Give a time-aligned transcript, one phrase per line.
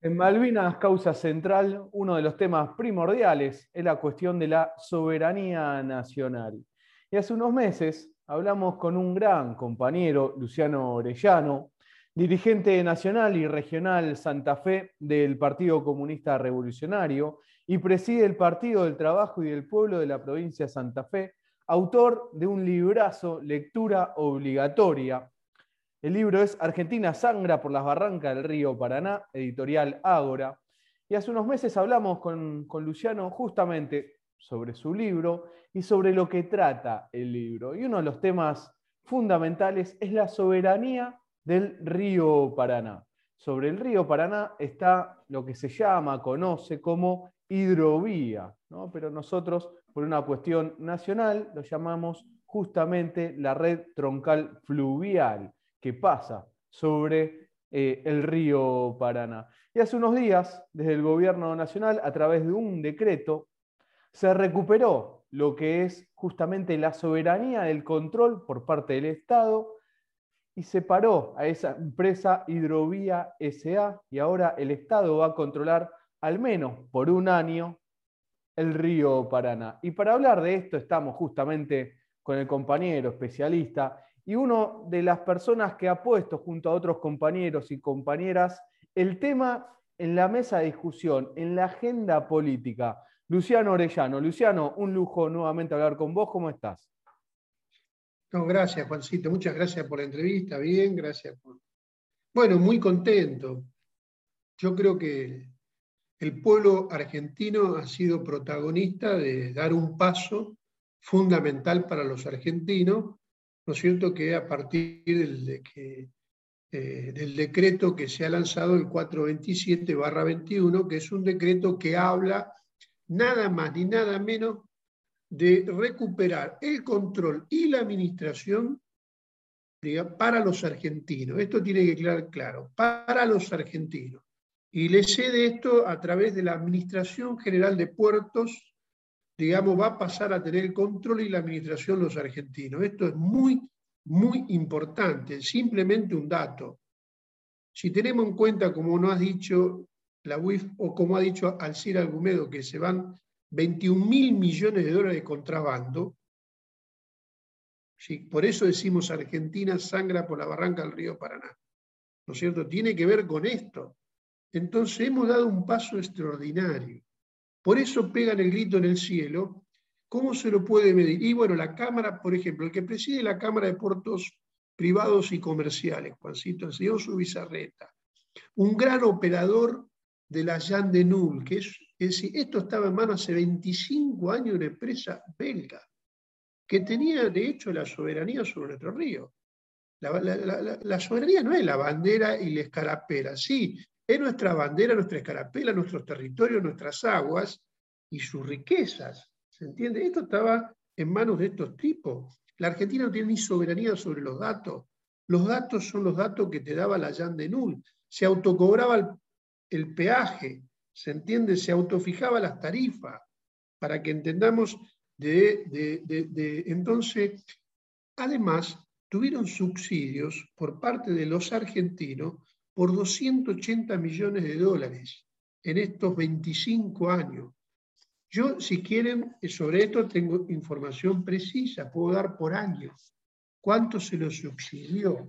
[0.00, 5.82] En Malvinas, causa central, uno de los temas primordiales es la cuestión de la soberanía
[5.82, 6.64] nacional.
[7.10, 11.72] Y hace unos meses hablamos con un gran compañero, Luciano Orellano,
[12.14, 18.96] dirigente nacional y regional Santa Fe del Partido Comunista Revolucionario y preside el Partido del
[18.96, 21.34] Trabajo y del Pueblo de la provincia de Santa Fe,
[21.66, 25.28] autor de un librazo, lectura obligatoria,
[26.00, 30.56] el libro es Argentina sangra por las barrancas del río Paraná, editorial Ágora.
[31.08, 36.44] Y hace unos meses hablamos con, Luciano justamente sobre su libro y sobre lo que
[36.44, 37.74] trata el libro.
[37.74, 38.72] Y uno de los temas
[39.06, 43.04] fundamentales es la soberanía del río Paraná.
[43.36, 48.54] Sobre el río Paraná está lo que se llama, conoce como hidrovía,
[48.92, 56.46] pero nosotros, por una cuestión nacional, lo llamamos justamente la red troncal fluvial que pasa
[56.68, 59.48] sobre eh, el río Paraná.
[59.74, 63.48] Y hace unos días, desde el gobierno nacional, a través de un decreto,
[64.12, 69.76] se recuperó lo que es justamente la soberanía del control por parte del Estado
[70.54, 75.90] y separó a esa empresa Hidrovía SA y ahora el Estado va a controlar
[76.20, 77.78] al menos por un año
[78.56, 79.78] el río Paraná.
[79.82, 85.20] Y para hablar de esto estamos justamente con el compañero especialista y una de las
[85.20, 88.60] personas que ha puesto junto a otros compañeros y compañeras
[88.94, 93.02] el tema en la mesa de discusión, en la agenda política.
[93.28, 94.20] Luciano Orellano.
[94.20, 96.28] Luciano, un lujo nuevamente hablar con vos.
[96.30, 96.90] ¿Cómo estás?
[98.30, 99.30] No, gracias, Juancito.
[99.30, 100.58] Muchas gracias por la entrevista.
[100.58, 101.34] Bien, gracias.
[101.40, 101.56] Por...
[102.34, 103.64] Bueno, muy contento.
[104.58, 105.48] Yo creo que
[106.18, 110.58] el pueblo argentino ha sido protagonista de dar un paso
[111.00, 113.17] fundamental para los argentinos
[113.68, 115.62] ¿no es que a partir del,
[116.72, 122.52] eh, del decreto que se ha lanzado el 427-21, que es un decreto que habla
[123.08, 124.60] nada más ni nada menos
[125.30, 128.80] de recuperar el control y la administración
[130.16, 131.38] para los argentinos.
[131.38, 134.22] Esto tiene que quedar claro, para los argentinos.
[134.72, 138.76] Y le de esto a través de la Administración General de Puertos
[139.38, 142.82] digamos, va a pasar a tener el control y la administración los argentinos.
[142.82, 143.62] Esto es muy,
[144.06, 146.80] muy importante, simplemente un dato.
[147.72, 149.86] Si tenemos en cuenta, como nos ha dicho
[150.24, 153.14] la UIF o como ha dicho Alcira Algumedo, que se van
[153.50, 156.16] 21 mil millones de dólares de contrabando,
[158.30, 161.56] por eso decimos Argentina sangra por la barranca del río Paraná.
[162.26, 162.66] ¿No es cierto?
[162.66, 163.96] Tiene que ver con esto.
[164.52, 167.02] Entonces hemos dado un paso extraordinario.
[167.68, 169.66] Por eso pegan el grito en el cielo.
[170.08, 171.22] ¿Cómo se lo puede medir?
[171.22, 174.32] Y bueno, la Cámara, por ejemplo, el que preside la Cámara de Puertos
[174.74, 177.94] Privados y Comerciales, Juancito, el señor Subizarreta,
[178.54, 179.86] un gran operador
[180.30, 184.52] de la Jean de Null, que es, decir, esto estaba en manos hace 25 años
[184.52, 185.86] de una empresa belga,
[186.66, 189.34] que tenía de hecho la soberanía sobre nuestro río.
[190.00, 190.18] La,
[190.82, 193.78] la, soberanía no es la bandera y la escarapera, sí,
[194.08, 197.62] es nuestra bandera, nuestra escarapela, nuestros territorios, nuestras aguas
[198.10, 199.30] y sus riquezas.
[199.50, 200.02] ¿Se entiende?
[200.02, 202.40] Esto estaba en manos de estos tipos.
[202.56, 204.86] La Argentina no tiene ni soberanía sobre los datos.
[205.26, 207.84] Los datos son los datos que te daba la Jan de Null.
[208.08, 209.18] Se autocobraba
[209.68, 211.54] el, peaje, ¿se entiende?
[211.58, 213.20] Se autofijaba las tarifas,
[213.78, 214.78] para que entendamos
[215.18, 215.64] de,
[216.00, 217.44] de, Entonces,
[218.16, 218.78] además,
[219.10, 222.36] tuvieron subsidios por parte de los argentinos
[222.78, 225.26] por 280 millones de dólares
[225.64, 227.52] en estos 25 años.
[228.30, 232.94] Yo, si quieren, sobre esto tengo información precisa, puedo dar por año.
[233.60, 235.26] ¿Cuánto se lo subsidió?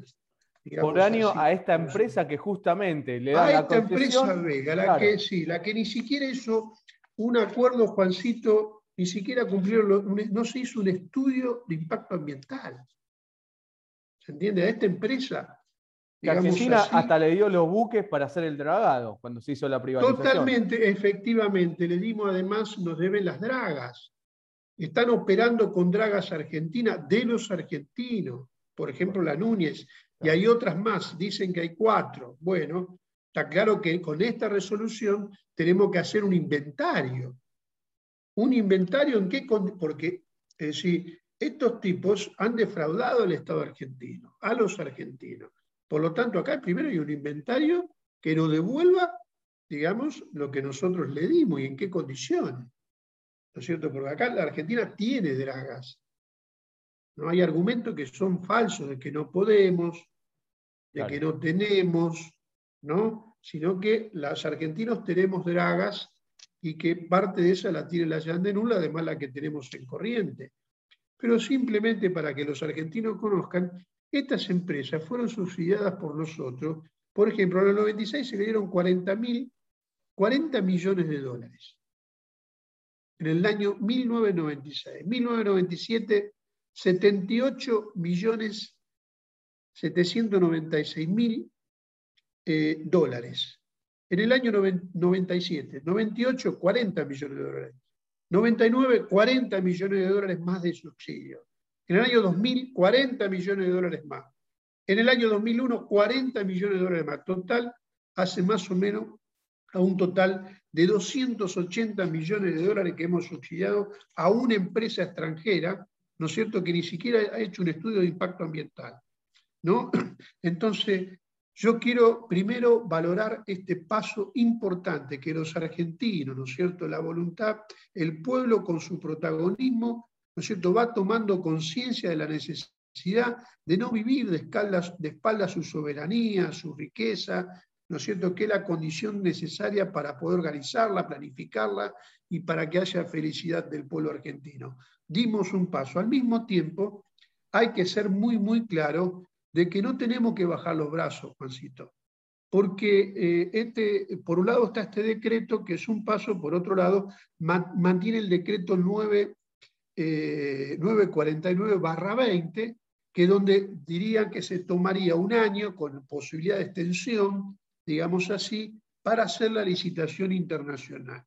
[0.80, 5.00] Por año a esta empresa que justamente le da a la esta empresa Vega, la
[5.00, 6.78] que sí, la que ni siquiera hizo
[7.16, 12.86] un acuerdo, Juancito, ni siquiera cumplió, no se hizo un estudio de impacto ambiental.
[14.20, 14.62] ¿Se entiende?
[14.62, 15.59] A esta empresa
[16.22, 19.82] que Argentina hasta le dio los buques para hacer el dragado cuando se hizo la
[19.82, 20.18] privatización.
[20.18, 21.88] Totalmente, efectivamente.
[21.88, 24.12] Le dimos además, nos deben las dragas.
[24.78, 28.50] Están operando con dragas argentinas de los argentinos.
[28.76, 29.88] Por ejemplo, la Núñez.
[30.22, 31.18] Y hay otras más.
[31.18, 32.38] Dicen que hay cuatro.
[32.42, 37.38] Bueno, está claro que con esta resolución tenemos que hacer un inventario.
[38.36, 39.46] ¿Un inventario en qué?
[39.80, 40.24] Porque,
[40.58, 45.52] es decir, estos tipos han defraudado al Estado argentino, a los argentinos.
[45.90, 47.90] Por lo tanto, acá primero hay un inventario
[48.22, 49.12] que nos devuelva,
[49.68, 52.54] digamos, lo que nosotros le dimos y en qué condiciones.
[52.54, 53.92] ¿No es cierto?
[53.92, 56.00] Porque acá la Argentina tiene dragas.
[57.16, 60.08] No hay argumentos que son falsos, de que no podemos,
[60.94, 62.32] de que no tenemos,
[62.84, 63.38] ¿no?
[63.42, 66.10] sino que los argentinos tenemos dragas
[66.62, 70.52] y que parte de esa la tiene la Yandenul, además la que tenemos en corriente.
[71.18, 76.86] Pero simplemente para que los argentinos conozcan, estas empresas fueron subsidiadas por nosotros.
[77.14, 79.20] Por ejemplo, en el 96 se le dieron 40,
[80.16, 81.78] 40 millones de dólares.
[83.20, 85.06] En el año 1996.
[85.06, 86.34] 1997,
[86.74, 88.80] 78 millones
[89.80, 91.52] 796 mil
[92.46, 93.60] eh, dólares.
[94.10, 97.76] En el año 97, 98, 40 millones de dólares.
[98.32, 101.46] 99, 40 millones de dólares más de subsidio.
[101.90, 104.24] En el año 2000, 40 millones de dólares más.
[104.86, 107.26] En el año 2001, 40 millones de dólares más.
[107.26, 107.74] Total,
[108.16, 109.20] hace más o menos
[109.74, 115.84] a un total de 280 millones de dólares que hemos subsidiado a una empresa extranjera,
[116.20, 118.94] ¿no es cierto?, que ni siquiera ha hecho un estudio de impacto ambiental.
[119.64, 119.90] ¿no?
[120.44, 121.20] Entonces,
[121.56, 127.62] yo quiero primero valorar este paso importante que los argentinos, ¿no es cierto?, la voluntad,
[127.96, 130.10] el pueblo con su protagonismo,
[130.40, 135.48] ¿no es cierto?, va tomando conciencia de la necesidad de no vivir de espaldas, de
[135.50, 137.46] su soberanía, su riqueza,
[137.90, 141.94] ¿no es cierto?, que es la condición necesaria para poder organizarla, planificarla
[142.30, 144.78] y para que haya felicidad del pueblo argentino.
[145.06, 146.00] Dimos un paso.
[146.00, 147.08] Al mismo tiempo,
[147.52, 151.96] hay que ser muy, muy claro de que no tenemos que bajar los brazos, Juancito,
[152.50, 156.78] porque eh, este, por un lado está este decreto que es un paso, por otro
[156.78, 157.10] lado
[157.40, 159.36] mantiene el decreto 9,
[159.96, 162.76] 949-20, eh,
[163.12, 169.24] que donde dirían que se tomaría un año con posibilidad de extensión, digamos así, para
[169.24, 171.24] hacer la licitación internacional.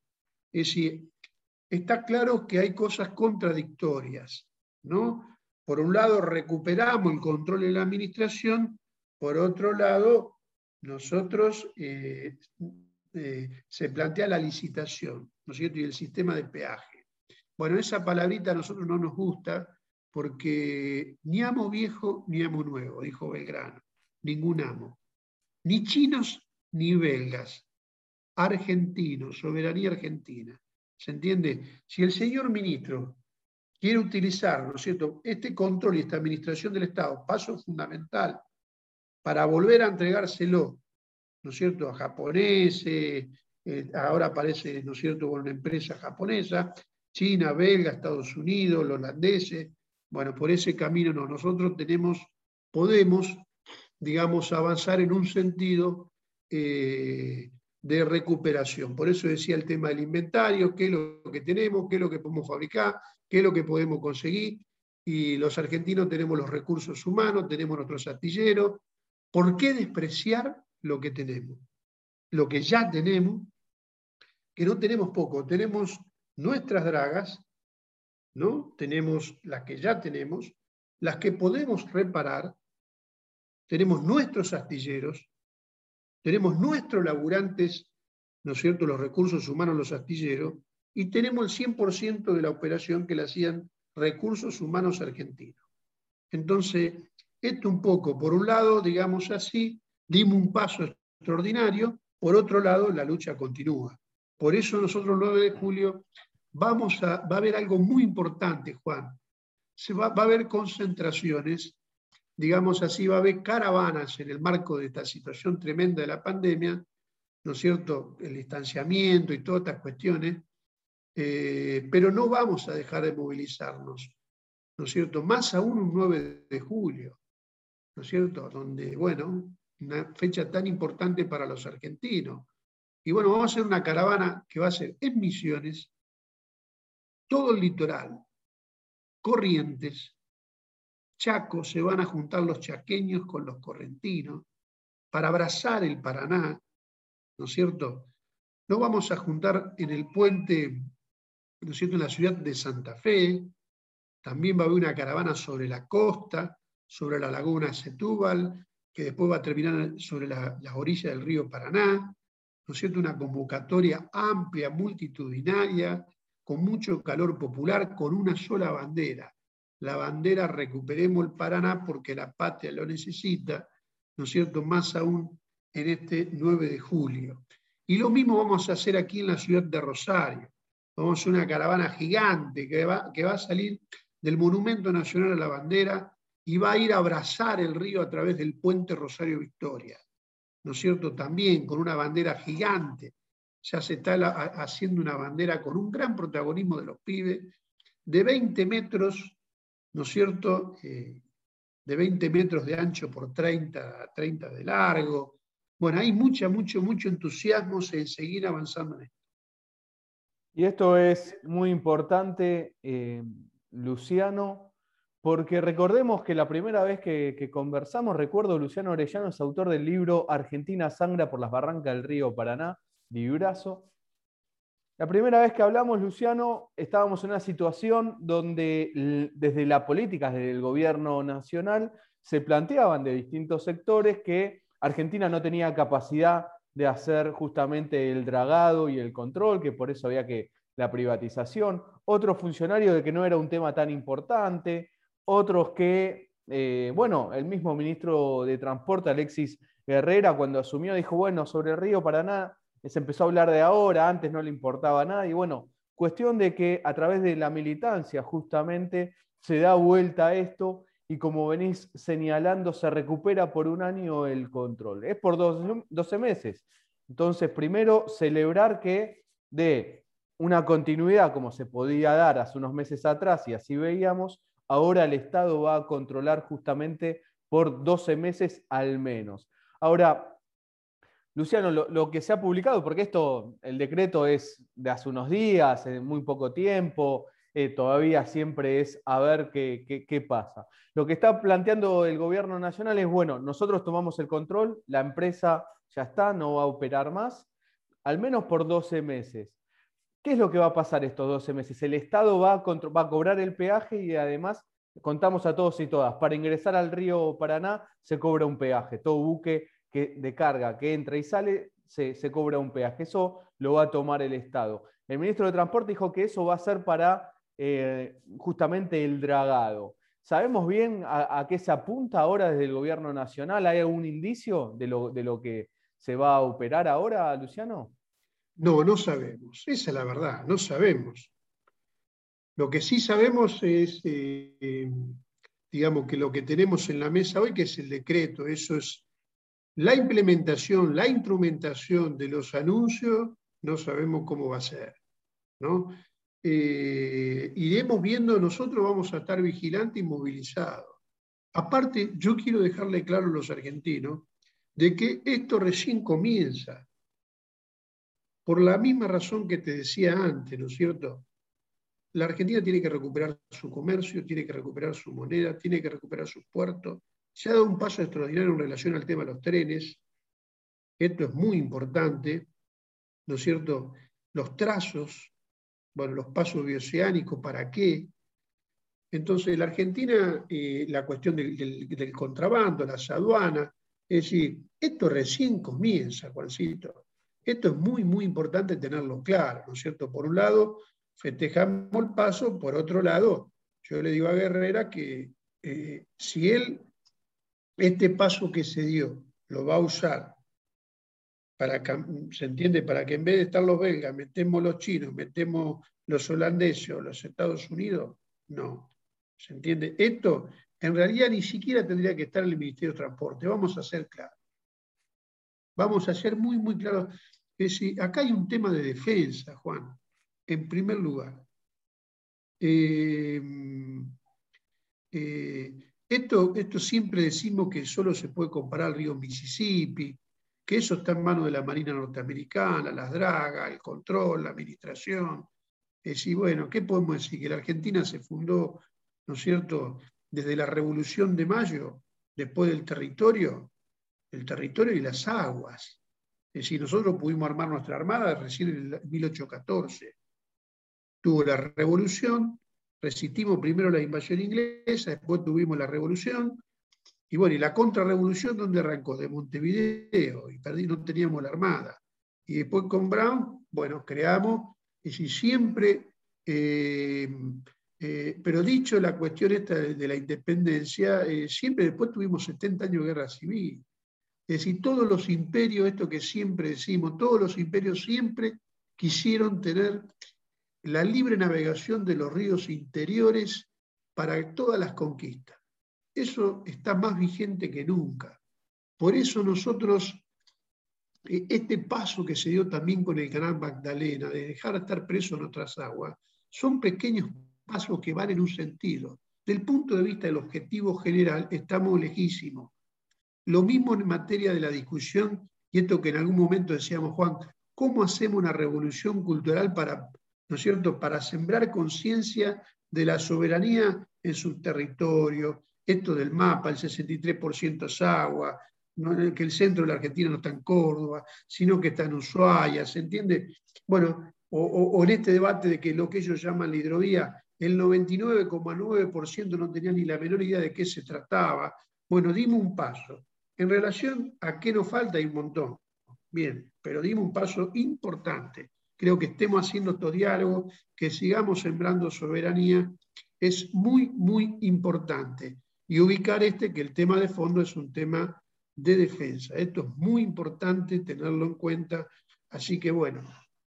[0.53, 1.09] Es decir,
[1.69, 4.47] está claro que hay cosas contradictorias,
[4.85, 5.39] ¿no?
[5.65, 8.79] Por un lado, recuperamos el control de la administración,
[9.19, 10.39] por otro lado,
[10.83, 12.37] nosotros eh,
[13.15, 15.79] eh, se plantea la licitación, ¿no es cierto?
[15.79, 16.92] Y el sistema de peaje.
[17.57, 19.69] Bueno, esa palabrita a nosotros no nos gusta
[20.11, 23.81] porque ni amo viejo ni amo nuevo, dijo Belgrano,
[24.23, 24.99] ningún amo.
[25.65, 27.67] Ni chinos ni belgas,
[28.37, 30.59] argentinos, soberanía argentina.
[30.97, 31.83] ¿Se entiende?
[31.87, 33.17] Si el señor ministro
[33.79, 38.41] quiere utilizar, ¿no es cierto?, este control y esta administración del Estado, paso fundamental,
[39.23, 40.79] para volver a entregárselo,
[41.43, 43.27] ¿no es cierto?, a japoneses,
[43.65, 46.73] eh, ahora aparece, ¿no es cierto?, con una empresa japonesa,
[47.13, 49.71] China, belga, Estados Unidos, los holandeses,
[50.13, 52.21] bueno, por ese camino no, nosotros tenemos,
[52.71, 53.35] podemos,
[53.99, 56.13] digamos, avanzar en un sentido
[56.51, 57.51] eh,
[57.81, 58.95] de recuperación.
[58.95, 62.11] Por eso decía el tema del inventario, qué es lo que tenemos, qué es lo
[62.11, 64.61] que podemos fabricar, qué es lo que podemos conseguir.
[65.05, 68.79] Y los argentinos tenemos los recursos humanos, tenemos nuestros astilleros.
[69.31, 71.59] ¿Por qué despreciar lo que tenemos?
[72.33, 73.43] Lo que ya tenemos,
[74.55, 75.99] que no tenemos poco, tenemos
[76.37, 77.39] nuestras dragas,
[78.35, 78.75] ¿no?
[78.77, 80.53] Tenemos las que ya tenemos,
[81.01, 82.55] las que podemos reparar,
[83.69, 85.29] tenemos nuestros astilleros,
[86.23, 87.91] tenemos nuestros laburantes,
[88.45, 90.55] ¿no es cierto?, los recursos humanos, los astilleros,
[90.95, 95.63] y tenemos el 100% de la operación que la hacían recursos humanos argentinos.
[96.31, 96.95] Entonces,
[97.41, 100.85] esto un poco, por un lado, digamos así, dimos un paso
[101.19, 103.99] extraordinario, por otro lado, la lucha continúa.
[104.43, 106.07] Por eso nosotros el 9 de julio
[106.51, 109.17] vamos a, va a haber algo muy importante, Juan.
[109.73, 111.79] Se va, va a haber concentraciones,
[112.37, 116.21] digamos así, va a haber caravanas en el marco de esta situación tremenda de la
[116.21, 116.85] pandemia,
[117.45, 118.17] ¿no es cierto?
[118.19, 120.43] El distanciamiento y todas estas cuestiones,
[121.15, 124.11] eh, pero no vamos a dejar de movilizarnos,
[124.77, 125.23] ¿no es cierto?
[125.23, 127.21] Más aún un 9 de julio,
[127.95, 128.51] ¿no es cierto?
[128.51, 132.45] Donde, bueno, una fecha tan importante para los argentinos.
[133.05, 135.91] Y bueno, vamos a hacer una caravana que va a ser en Misiones,
[137.29, 138.25] todo el litoral,
[139.21, 140.17] Corrientes,
[141.19, 144.43] Chaco, se van a juntar los chaqueños con los correntinos
[145.09, 146.61] para abrazar el Paraná,
[147.39, 148.07] ¿no es cierto?
[148.69, 150.83] No vamos a juntar en el puente
[151.63, 153.47] ¿no en la ciudad de Santa Fe.
[154.21, 159.31] También va a haber una caravana sobre la costa, sobre la laguna Setúbal, que después
[159.31, 162.13] va a terminar sobre las la orillas del río Paraná.
[162.67, 163.01] ¿No es cierto?
[163.01, 166.07] Una convocatoria amplia, multitudinaria,
[166.45, 169.33] con mucho calor popular, con una sola bandera.
[169.81, 173.69] La bandera Recuperemos el Paraná porque la patria lo necesita,
[174.17, 174.63] ¿no es cierto?
[174.63, 175.41] Más aún
[175.73, 177.45] en este 9 de julio.
[177.87, 180.49] Y lo mismo vamos a hacer aquí en la ciudad de Rosario.
[180.97, 183.81] Vamos a hacer una caravana gigante que va, que va a salir
[184.21, 188.11] del Monumento Nacional a la Bandera y va a ir a abrazar el río a
[188.11, 189.99] través del puente Rosario Victoria.
[190.65, 191.15] ¿No es cierto?
[191.15, 193.15] También con una bandera gigante.
[193.63, 194.15] Ya se está
[194.63, 197.55] haciendo una bandera con un gran protagonismo de los pibes,
[198.05, 199.37] de 20 metros,
[199.93, 200.77] ¿no es cierto?
[200.83, 201.21] Eh,
[201.85, 205.39] de 20 metros de ancho por 30, 30 de largo.
[205.79, 209.23] Bueno, hay mucha, mucho, mucho entusiasmo en seguir avanzando en esto.
[210.55, 213.23] Y esto es muy importante, eh,
[213.71, 214.72] Luciano,
[215.23, 220.27] porque recordemos que la primera vez que, conversamos, recuerdo, Luciano Orellano es autor del libro
[220.29, 222.77] Argentina sangra por las barrancas del río Paraná,
[223.09, 223.85] Vibrazo.
[224.99, 230.51] La primera vez que hablamos, Luciano, estábamos en una situación donde desde la política, desde
[230.51, 237.31] el gobierno nacional, se planteaban de distintos sectores que Argentina no tenía capacidad de hacer
[237.31, 242.95] justamente el dragado y el control, que por eso había que la privatización, otros funcionarios
[242.95, 244.91] de que no era un tema tan importante,
[245.25, 251.47] otros que, eh, bueno, el mismo ministro de Transporte, Alexis Herrera, cuando asumió, dijo, bueno,
[251.47, 255.27] sobre el río Paraná se empezó a hablar de ahora, antes no le importaba nada,
[255.27, 260.35] y bueno, cuestión de que a través de la militancia justamente se da vuelta a
[260.35, 265.05] esto y como venís señalando, se recupera por un año el control.
[265.05, 266.65] Es por 12 meses.
[267.09, 270.07] Entonces, primero, celebrar que de
[270.39, 275.13] una continuidad como se podía dar hace unos meses atrás y así veíamos, ahora el
[275.13, 279.51] Estado va a controlar justamente por 12 meses al menos.
[279.81, 280.39] Ahora,
[281.35, 285.87] Luciano, lo, que se ha publicado, porque esto, el decreto es de hace unos días,
[285.87, 290.67] en muy poco tiempo, eh, todavía siempre es a ver qué, qué, pasa.
[290.95, 295.67] Lo que está planteando el gobierno nacional es, bueno, nosotros tomamos el control, la empresa
[295.95, 297.47] ya está, no va a operar más,
[298.05, 299.55] al menos por 12 meses.
[300.23, 301.83] ¿Qué es lo que va a pasar estos 12 meses?
[301.83, 304.65] El Estado va a, a cobrar el peaje y además
[305.01, 309.17] contamos a todos y todas, para ingresar al río Paraná se cobra un peaje, todo
[309.17, 313.75] buque que, de carga que entra y sale se, se, cobra un peaje, eso lo
[313.75, 314.85] va a tomar el Estado.
[315.09, 319.97] El ministro de Transporte dijo que eso va a ser para eh, justamente el dragado.
[320.23, 323.67] ¿Sabemos bien a, qué se apunta ahora desde el gobierno nacional?
[323.67, 327.91] ¿Hay algún indicio de lo, de lo que se va a operar ahora, Luciano?
[328.63, 329.65] No, no sabemos.
[329.67, 331.31] Esa es la verdad, no sabemos.
[332.57, 334.91] Lo que sí sabemos es, eh,
[335.71, 339.05] digamos, que lo que tenemos en la mesa hoy, que es el decreto, eso es
[339.77, 343.31] la implementación, la instrumentación de los anuncios,
[343.63, 344.95] no sabemos cómo va a ser.
[345.61, 345.89] ¿no?
[346.43, 350.87] eh, iremos viendo, nosotros vamos a estar vigilantes y movilizados.
[351.55, 354.23] Aparte, yo quiero dejarle claro a los argentinos
[354.75, 356.87] de que esto recién comienza.
[358.45, 361.25] Por la misma razón que te decía antes, ¿no es cierto?
[362.15, 366.27] La Argentina tiene que recuperar su comercio, tiene que recuperar su moneda, tiene que recuperar
[366.27, 367.01] sus puertos.
[367.33, 369.99] Se ha dado un paso extraordinario en relación al tema de los trenes.
[370.99, 372.49] Esto es muy importante,
[373.27, 373.95] ¿no es cierto?
[374.35, 375.33] Los trazos
[375.95, 378.07] bueno, los pasos bioceánicos, ¿para qué?
[379.11, 383.71] Entonces, la Argentina, eh, la cuestión del, contrabando, las aduanas,
[384.09, 387.07] es decir, esto recién comienza, Juancito.
[387.45, 390.11] Esto es muy, muy importante tenerlo claro, ¿no es cierto?
[390.11, 390.81] Por un lado,
[391.15, 395.33] festejamos el paso, por otro lado, yo le digo a Guerrera que
[395.63, 396.81] eh, si él,
[397.77, 400.35] este paso que se dio, lo va a usar
[401.63, 401.81] para
[402.33, 406.29] se entiende, para que en vez de estar los belgas, metemos los chinos, metemos los
[406.29, 408.17] holandeses o los Estados Unidos,
[408.49, 408.91] no.
[409.37, 409.95] ¿Se entiende?
[409.97, 410.49] Esto
[410.81, 414.09] en realidad ni siquiera tendría que estar en el Ministerio de Transporte, vamos a ser
[414.09, 414.42] claros.
[415.77, 417.15] Vamos a ser muy, muy claros.
[417.59, 419.99] Es decir, acá hay un tema de defensa, Juan,
[420.47, 421.45] en primer lugar.
[422.61, 423.43] Eh,
[425.11, 430.17] eh, esto, esto siempre decimos que solo se puede comparar al río Mississippi,
[430.65, 435.45] que eso está en manos de la Marina norteamericana, las dragas, el control, la administración.
[436.03, 437.41] Es decir, bueno, ¿qué podemos decir?
[437.41, 438.81] Que la Argentina se fundó,
[439.27, 439.99] ¿no es cierto?,
[440.31, 442.03] desde la Revolución de Mayo,
[442.35, 443.72] después del territorio,
[444.33, 446.01] el territorio y las aguas.
[446.53, 450.17] Es decir, nosotros pudimos armar nuestra armada recién en el 1814.
[451.23, 452.59] Tuvo la revolución,
[453.01, 456.59] resistimos primero la invasión inglesa, después tuvimos la revolución,
[457.31, 459.17] y bueno, y la contrarrevolución, ¿dónde arrancó?
[459.17, 461.99] De Montevideo, y perdí, no teníamos la armada.
[462.47, 466.13] Y después con Brown, bueno, creamos, y si siempre,
[466.45, 467.35] eh,
[467.99, 473.03] eh, pero dicho la cuestión esta de, la independencia, eh, siempre después tuvimos 70 años
[473.03, 473.83] de guerra civil.
[474.47, 478.59] Es decir, todos los imperios, esto que siempre decimos, todos los imperios siempre
[478.97, 480.03] quisieron tener
[480.83, 483.69] la libre navegación de los ríos interiores
[484.15, 485.63] para todas las conquistas
[486.15, 488.39] eso está más vigente que nunca.
[488.97, 490.15] Por eso nosotros
[491.25, 495.07] eh, este paso que se dio también con el canal Magdalena, de dejar de estar
[495.07, 496.17] preso en otras aguas,
[496.49, 497.31] son pequeños
[497.65, 499.21] pasos que van en un sentido.
[499.45, 502.71] Del punto de vista del objetivo general, estamos lejísimos.
[503.47, 507.37] Lo mismo en materia de la discusión, y esto que en algún momento decíamos, Juan,
[507.75, 510.09] ¿cómo hacemos una revolución cultural para,
[510.49, 516.71] ¿no es cierto?, para sembrar conciencia de la soberanía en su territorio, esto del mapa,
[516.71, 518.61] el 63% es agua,
[519.35, 522.85] que el centro de la Argentina no está en Córdoba, sino que está en Ushuaia,
[522.85, 523.57] ¿se entiende?
[523.87, 529.59] Bueno, o, en este debate de que lo que ellos llaman la hidrovía, el 99,9%
[529.59, 531.75] no tenía ni la menor idea de qué se trataba.
[532.09, 533.25] Bueno, dimos un paso.
[533.57, 535.77] En relación a qué nos falta hay un montón.
[536.31, 538.71] Bien, pero dimos un paso importante.
[538.97, 542.91] Creo que estemos haciendo estos diálogos, que sigamos sembrando soberanía,
[543.41, 545.59] es muy, muy importante.
[545.89, 548.41] Y ubicar este, que el tema de fondo es un tema
[548.75, 549.55] de defensa.
[549.57, 552.07] Esto es muy importante tenerlo en cuenta.
[552.51, 553.23] Así que bueno,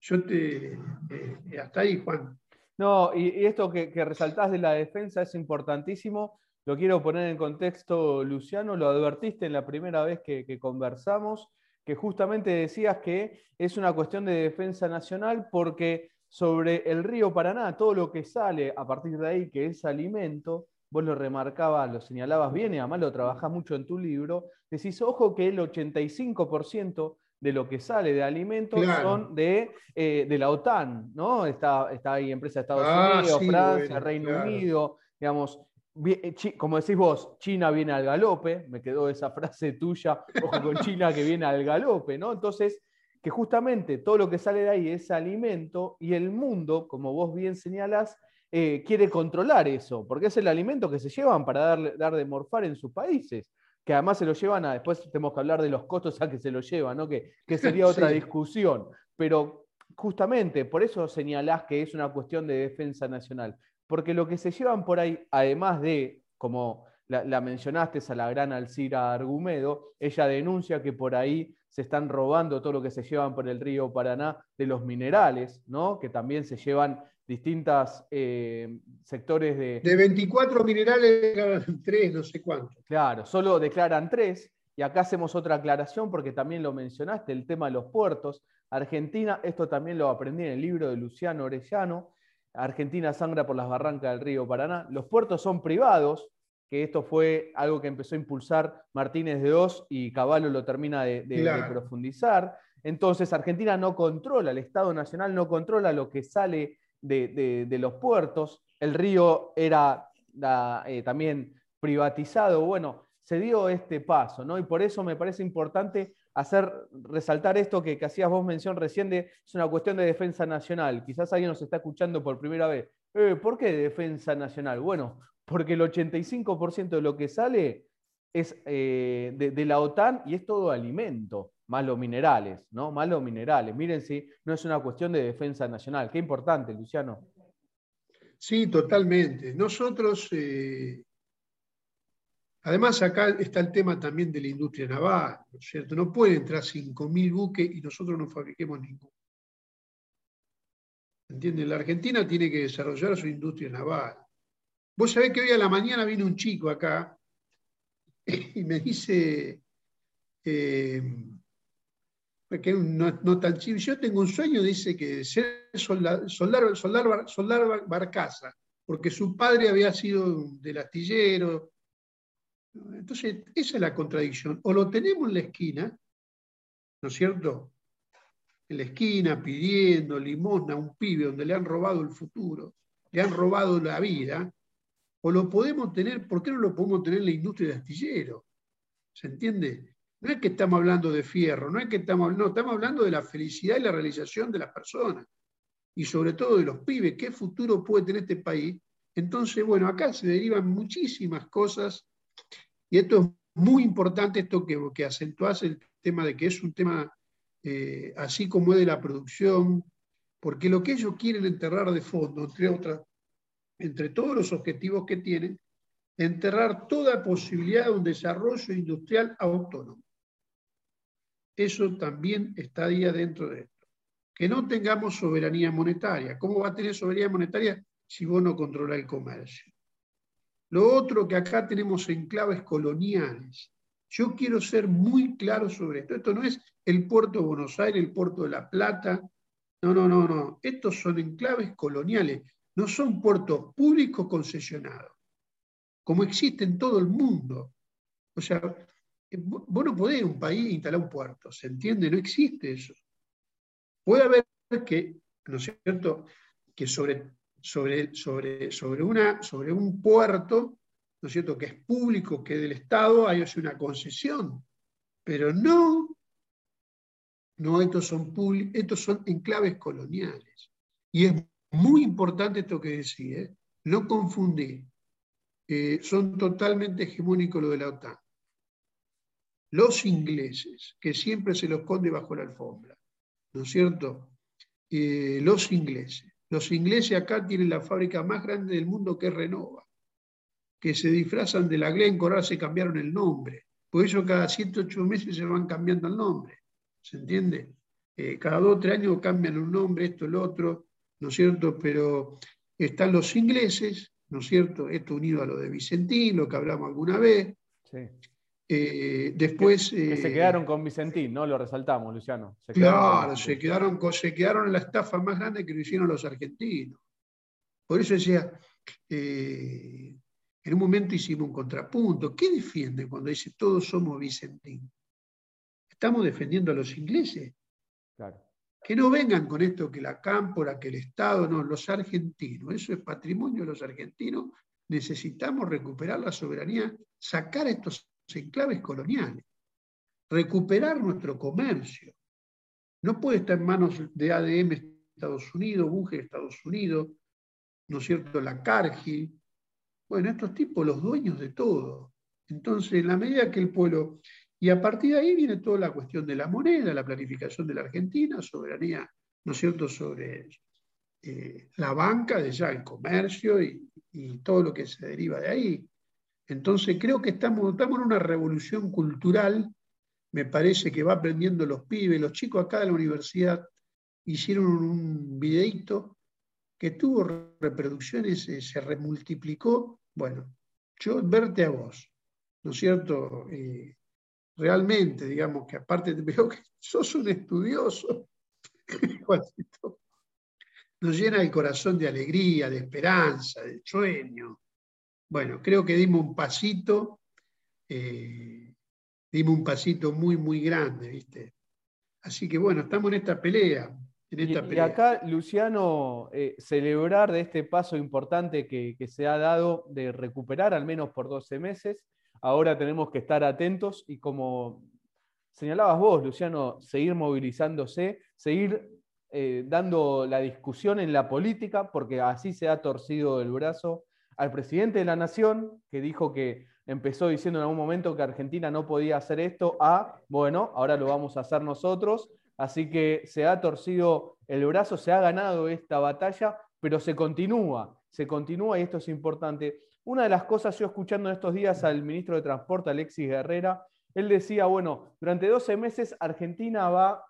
[0.01, 0.75] yo te...
[0.75, 2.39] Eh, hasta ahí, Juan.
[2.79, 6.39] No, y, esto que, resaltás de la defensa es importantísimo.
[6.67, 11.49] Lo quiero poner en contexto, Luciano, lo advertiste en la primera vez que, conversamos,
[11.85, 17.77] que justamente decías que es una cuestión de defensa nacional porque sobre el río Paraná,
[17.77, 22.01] todo lo que sale a partir de ahí, que es alimento, vos lo remarcabas, lo
[22.01, 27.17] señalabas bien y además lo trabajás mucho en tu libro, decís, ojo que el 85%
[27.39, 31.47] de lo que sale de alimentos son de, eh, de, la OTAN, ¿no?
[31.47, 35.61] Está, está ahí empresa de Estados ah, Unidos, Francia, Reino Unido, digamos,
[36.57, 41.13] como decís vos, China viene al galope, me quedó esa frase tuya, ojo con China
[41.13, 42.33] que viene al galope, ¿no?
[42.33, 42.83] Entonces,
[43.23, 47.35] que justamente todo lo que sale de ahí es alimento y el mundo, como vos
[47.35, 48.17] bien señalas,
[48.53, 52.25] eh, quiere controlar eso, porque es el alimento que se llevan para dar, dar de
[52.25, 53.51] morfar en sus países,
[53.85, 56.39] que además se lo llevan a, después tenemos que hablar de los costos a que
[56.39, 57.09] se lo llevan, ¿no?
[57.09, 62.55] que, que sería otra discusión, pero justamente por eso señalás que es una cuestión de
[62.55, 63.57] defensa nacional,
[63.87, 68.53] porque lo que se llevan por ahí, además de, como la, mencionaste, a la gran
[68.53, 73.35] Alcira Argumedo, ella denuncia que por ahí se están robando todo lo que se llevan
[73.35, 75.99] por el río Paraná de los minerales, ¿no?
[75.99, 79.81] que también se llevan distintos eh, sectores de...
[79.81, 82.75] De 24 minerales declaran 3, no sé cuánto.
[82.87, 84.53] Claro, solo declaran 3.
[84.77, 88.45] Y acá hacemos otra aclaración porque también lo mencionaste, el tema de los puertos.
[88.71, 92.11] Argentina, esto también lo aprendí en el libro de Luciano Orellano,
[92.57, 94.87] Argentina sangra por las barrancas del río Paraná.
[94.91, 96.29] Los puertos son privados,
[96.69, 101.05] que esto fue algo que empezó a impulsar Martínez de Oz y Caballo lo termina
[101.05, 101.25] de,
[101.69, 102.59] profundizar.
[102.83, 108.63] Entonces Argentina no controla, el Estado Nacional no controla lo que sale de, los puertos,
[108.81, 110.09] el río era
[110.87, 114.59] eh, también privatizado, bueno, se dio este paso, ¿no?
[114.59, 119.31] Y por eso me parece importante hacer resaltar esto que, hacías vos mención recién de
[119.45, 121.03] es una cuestión de defensa nacional.
[121.05, 122.91] Quizás alguien nos está escuchando por primera vez.
[123.15, 124.81] Eh, ¿Por qué defensa nacional?
[124.81, 127.87] Bueno, porque el 85% de lo que sale
[128.35, 132.93] es eh, de, la OTAN y es todo alimento, más los minerales, ¿no?
[132.93, 133.75] Más los minerales.
[133.75, 136.11] Miren si no es una cuestión de defensa nacional.
[136.11, 137.19] Qué importante, Luciano.
[138.37, 139.55] Sí, totalmente.
[139.55, 141.03] Nosotros, eh,
[142.67, 145.95] además acá está el tema también de la industria naval, ¿no es cierto?
[145.95, 149.13] No puede entrar 5.000 buques y nosotros no fabriquemos ninguno.
[151.29, 151.69] ¿Entienden?
[151.69, 154.17] La Argentina tiene que desarrollar su industria naval.
[154.97, 157.17] Vos sabés que hoy a la mañana vino un chico acá
[158.55, 159.61] y me dice,
[160.45, 161.03] eh,
[162.61, 168.53] que no, tan chivo, yo tengo un sueño, dice que ser soldar, soldar, soldar, barcaza,
[168.85, 171.73] porque su padre había sido del astillero.
[172.95, 174.61] Entonces, esa es la contradicción.
[174.63, 175.99] O lo tenemos en la esquina,
[177.03, 177.73] ¿no es cierto?
[178.69, 182.75] En la esquina pidiendo limosna a un pibe donde le han robado el futuro,
[183.13, 184.53] le han robado la vida,
[185.23, 188.47] o lo podemos tener, ¿por qué no lo podemos tener en la industria de astillero?
[189.13, 189.95] ¿Se entiende?
[190.21, 193.11] No es que estamos hablando de fierro, no es que estamos, no, estamos hablando de
[193.11, 195.27] la felicidad y la realización de las personas
[195.97, 198.79] y sobre todo de los pibes, qué futuro puede tener este país.
[199.15, 202.07] Entonces, bueno, acá se derivan muchísimas cosas
[202.97, 203.29] y esto es
[203.63, 207.13] muy importante, esto que, que acentuás el tema de que es un tema
[207.63, 209.85] eh, así como es de la producción,
[210.41, 213.03] porque lo que ellos quieren enterrar de fondo, entre otras,
[213.79, 215.59] entre todos los objetivos que tienen,
[216.17, 220.03] enterrar toda posibilidad de un desarrollo industrial autónomo.
[221.55, 223.87] Eso también estaría dentro de esto.
[224.35, 226.39] Que no tengamos soberanía monetaria.
[226.39, 229.76] ¿Cómo va a tener soberanía monetaria si vos no controlas el comercio?
[230.71, 233.73] Lo otro que acá tenemos enclaves coloniales.
[234.09, 236.15] Yo quiero ser muy claro sobre esto.
[236.15, 239.23] Esto no es el puerto de Buenos Aires, el puerto de La Plata.
[239.83, 240.59] No, no, no, no.
[240.63, 242.43] Estos son enclaves coloniales.
[242.77, 245.13] No son puertos públicos concesionados,
[246.05, 247.73] como existe en todo el mundo.
[248.35, 248.61] O sea,
[249.31, 252.11] eh, vos no podés en un país instalar un puerto, ¿se entiende?
[252.11, 252.93] No existe eso.
[254.05, 254.47] Puede haber
[254.85, 256.27] que, ¿no es cierto?,
[256.75, 257.36] que sobre,
[257.67, 260.79] sobre, sobre, sobre, una, sobre un puerto,
[261.21, 264.65] ¿no es cierto?, que es público, que es del Estado, hay una concesión.
[265.25, 266.17] Pero no,
[267.59, 268.33] no, estos son,
[268.73, 270.71] estos son enclaves coloniales.
[271.11, 273.57] Y es muy importante esto que decía, ¿eh?
[273.85, 274.85] no confundir.
[275.67, 278.17] Eh, son totalmente hegemónicos lo de la OTAN.
[279.73, 282.97] Los ingleses, que siempre se los esconde bajo la alfombra,
[283.55, 284.31] ¿no es cierto?
[284.89, 286.36] Eh, los ingleses.
[286.51, 289.85] Los ingleses acá tienen la fábrica más grande del mundo que Renova,
[290.81, 293.67] que se disfrazan de la Glencore, ahora se cambiaron el nombre.
[293.91, 296.59] Por eso cada 108 meses se van cambiando el nombre.
[297.01, 297.73] ¿Se entiende?
[298.41, 300.87] cada dos o tres años cambian un nombre, esto, el otro.
[301.21, 301.79] ¿no es cierto?
[301.79, 302.39] Pero
[302.77, 304.89] están los ingleses, ¿no es cierto?
[304.89, 307.55] Esto unido a lo de Vicentín, lo que hablamos alguna vez.
[307.85, 307.99] Sí.
[308.69, 309.91] Eh, después.
[309.91, 311.47] Que, se eh, quedaron con Vicentín, ¿no?
[311.47, 312.59] Lo resaltamos, Luciano.
[312.67, 317.01] claro, se quedaron, se quedaron en la estafa más grande que lo hicieron los argentinos.
[317.87, 318.51] Por eso decía,
[319.09, 320.15] eh,
[320.65, 322.35] en un momento hicimos un contrapunto.
[322.35, 324.91] ¿Qué defiende cuando dice todos somos Vicentín?
[325.89, 327.55] ¿Estamos defendiendo a los ingleses?
[328.17, 328.43] Claro.
[328.83, 332.93] Que no vengan con esto que la cámpora, que el Estado, no, los argentinos, eso
[332.93, 334.51] es patrimonio de los argentinos,
[334.89, 339.45] necesitamos recuperar la soberanía, sacar estos enclaves coloniales,
[340.29, 342.13] recuperar nuestro comercio.
[343.03, 344.73] No puede estar en manos de ADM
[345.15, 347.09] Estados Unidos, Bunge Estados Unidos,
[347.89, 349.33] ¿no es cierto?, la Cargill.
[350.09, 352.13] Bueno, estos tipos, los dueños de todo.
[352.49, 354.21] Entonces, en la medida que el pueblo
[354.59, 357.75] y a partir de ahí viene toda la cuestión de la moneda, la planificación de
[357.75, 359.09] la Argentina, soberanía,
[359.45, 360.49] ¿no es cierto?, sobre
[361.23, 363.83] eh, la banca, de ya el comercio y,
[364.43, 365.87] todo lo que se deriva de ahí.
[366.49, 369.73] Entonces creo que estamos, en una revolución cultural,
[370.33, 373.67] me parece que va aprendiendo los pibes, los chicos acá de la universidad
[374.25, 376.19] hicieron un videito
[376.79, 377.25] que tuvo
[377.59, 380.01] reproducciones, eh, se remultiplicó.
[380.15, 380.55] Bueno,
[380.99, 382.13] yo verte a vos,
[382.63, 383.49] ¿no es cierto?
[383.51, 383.97] Eh,
[384.57, 388.29] realmente, digamos, que aparte veo que sos un estudioso,
[391.01, 394.61] nos llena el corazón de alegría, de esperanza, de sueño.
[395.29, 397.21] Bueno, creo que dimos un pasito,
[397.89, 398.73] eh,
[399.33, 401.55] dimos un pasito muy, muy grande, ¿viste?
[402.23, 403.91] Así que bueno, estamos en esta pelea.
[404.31, 409.39] En esta y, acá, Luciano, eh, celebrar de este paso importante que, que se ha
[409.39, 412.05] dado de recuperar al menos por 12 meses
[412.43, 414.83] Ahora tenemos que estar atentos y como
[415.53, 418.89] señalabas vos, Luciano, seguir movilizándose, seguir
[419.31, 424.05] eh, dando la discusión en la política, porque así se ha torcido el brazo
[424.37, 428.71] al presidente de la Nación, que dijo que empezó diciendo en algún momento que Argentina
[428.71, 432.31] no podía hacer esto, a, bueno, ahora lo vamos a hacer nosotros.
[432.57, 437.99] Así que se ha torcido el brazo, se ha ganado esta batalla, pero se continúa,
[438.11, 439.81] se continúa y esto es importante.
[440.05, 444.29] Una de las cosas, yo escuchando estos días al ministro de Transporte, Alexis Guerrera, él
[444.29, 447.25] decía, bueno, durante 12 meses Argentina va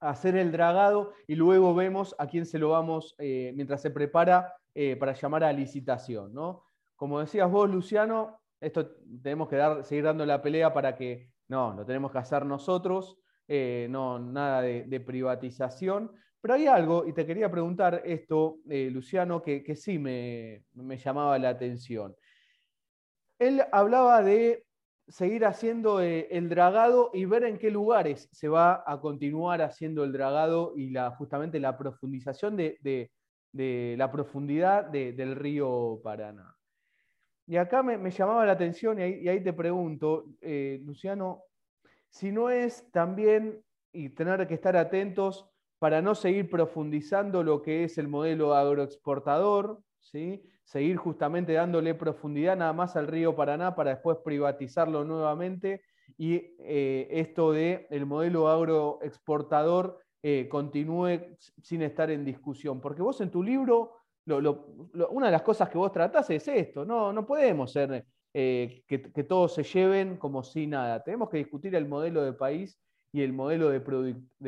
[0.00, 3.90] a hacer el dragado y luego vemos a quién se lo vamos, eh, mientras se
[3.90, 6.32] prepara eh, para llamar a licitación.
[6.34, 6.64] ¿no?
[6.96, 11.74] Como decías vos, Luciano, esto tenemos que dar, seguir dando la pelea para que, no,
[11.74, 16.10] lo tenemos que hacer nosotros, eh, no, nada de privatización.
[16.44, 20.66] Pero hay algo, y te quería preguntar esto, eh, Luciano, que, sí me,
[21.02, 22.14] llamaba la atención.
[23.38, 24.66] Él hablaba de
[25.08, 30.12] seguir haciendo el dragado y ver en qué lugares se va a continuar haciendo el
[30.12, 33.10] dragado y la, justamente la profundización de,
[33.54, 36.56] la profundidad del río Paraná.
[37.46, 41.42] Y acá me, llamaba la atención, y ahí, te pregunto, eh, Luciano,
[42.08, 43.62] si no es también,
[43.92, 49.82] y tener que estar atentos, para no seguir profundizando lo que es el modelo agroexportador,
[50.00, 50.42] ¿sí?
[50.64, 55.82] seguir justamente dándole profundidad nada más al río Paraná para después privatizarlo nuevamente
[56.16, 62.80] y eh, esto de el modelo agroexportador eh, continúe sin estar en discusión.
[62.80, 67.12] Porque vos en tu libro, una de las cosas que vos tratás es esto, no,
[67.12, 71.86] no podemos ser eh, que, todos se lleven como si nada, tenemos que discutir el
[71.86, 72.80] modelo de país
[73.12, 73.80] y el modelo de,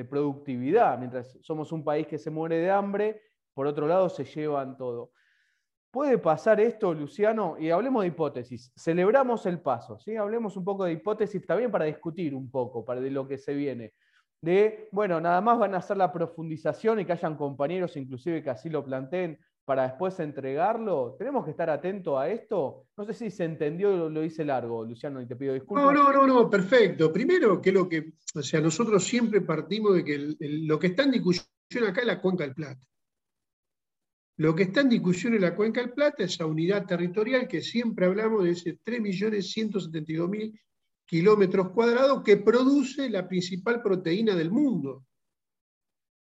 [0.05, 0.99] productividad.
[0.99, 3.21] Mientras somos un país que se muere de hambre,
[3.53, 5.13] por otro lado se llevan todo.
[5.91, 8.73] puede pasar esto, Luciano, y hablemos de hipótesis.
[8.75, 10.17] Celebramos el paso, ¿sí?
[10.17, 13.53] Hablemos un poco de hipótesis también para discutir un poco para de lo que se
[13.53, 13.93] viene.
[14.41, 18.51] De, bueno, nada más van a hacer la profundización y que hayan compañeros inclusive que
[18.51, 21.17] así lo planteen para después entregarlo.
[21.19, 22.87] ¿Tenemos que estar atentos a esto?
[22.97, 25.85] No sé si se entendió lo, lo hice largo, Luciano, y te pido disculpas.
[25.85, 27.13] No, no, no, no, perfecto.
[27.13, 31.11] Primero, que lo que, o sea, nosotros siempre partimos de que lo que está en
[31.11, 31.49] discusión
[31.85, 32.87] acá es la cuenca del Plata.
[34.39, 37.61] Lo que está en discusión en la cuenca del Plata, es esa unidad territorial que
[37.61, 40.61] siempre hablamos de ese 3.172.000
[41.07, 45.07] kilómetros cuadrados que produce la principal proteína del mundo,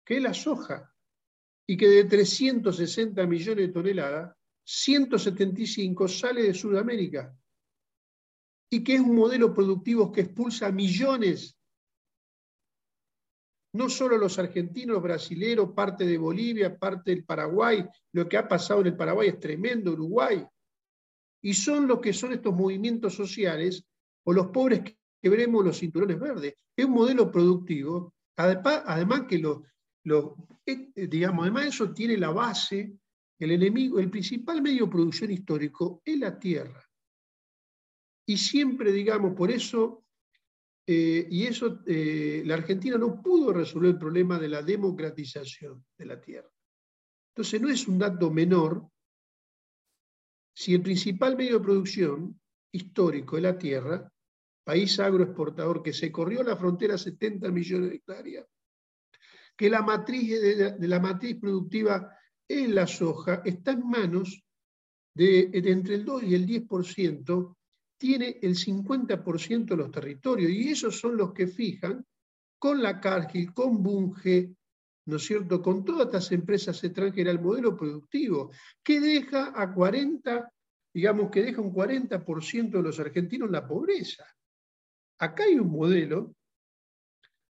[0.05, 0.93] que es la soja
[1.67, 7.35] y que de 360 millones de toneladas, 175 sale de Sudamérica
[8.71, 11.57] y que es un modelo productivo que expulsa millones,
[13.75, 18.49] no solo los argentinos, los brasileños, parte de Bolivia, parte del Paraguay, lo que ha
[18.49, 20.45] pasado en el Paraguay es tremendo, Uruguay,
[21.43, 23.85] y son los que son estos movimientos sociales
[24.25, 26.55] o los pobres que veremos los cinturones verdes.
[26.77, 29.59] Es un modelo productivo, además que los
[30.67, 32.97] eh, eh, digamos, además eso tiene la base,
[33.39, 36.85] el enemigo, el principal medio de producción histórico es la tierra.
[38.27, 40.05] Y siempre, digamos, por eso,
[40.87, 46.21] eh, y eso, la Argentina no pudo resolver el problema de la democratización de la
[46.21, 46.49] tierra.
[47.35, 48.87] Entonces no es un dato menor
[50.55, 52.41] si el principal medio de producción
[52.73, 54.12] histórico es la tierra,
[54.65, 58.47] país agroexportador que se corrió la frontera 70 millones de hectáreas,
[59.57, 62.17] que la matriz de, la matriz productiva
[62.49, 64.43] en la soja está en manos
[65.15, 67.57] de, entre el 2 y el 10%,
[67.99, 72.05] tiene el 50% de los territorios, y esos son los que fijan
[72.59, 74.55] con la Cargill, con Bunge,
[75.07, 78.51] ¿no es cierto?, con todas estas empresas extranjeras el modelo productivo,
[78.83, 80.53] que deja a 40,
[80.95, 84.25] digamos que deja un 40% de los argentinos en la pobreza.
[85.23, 86.35] Acá hay un modelo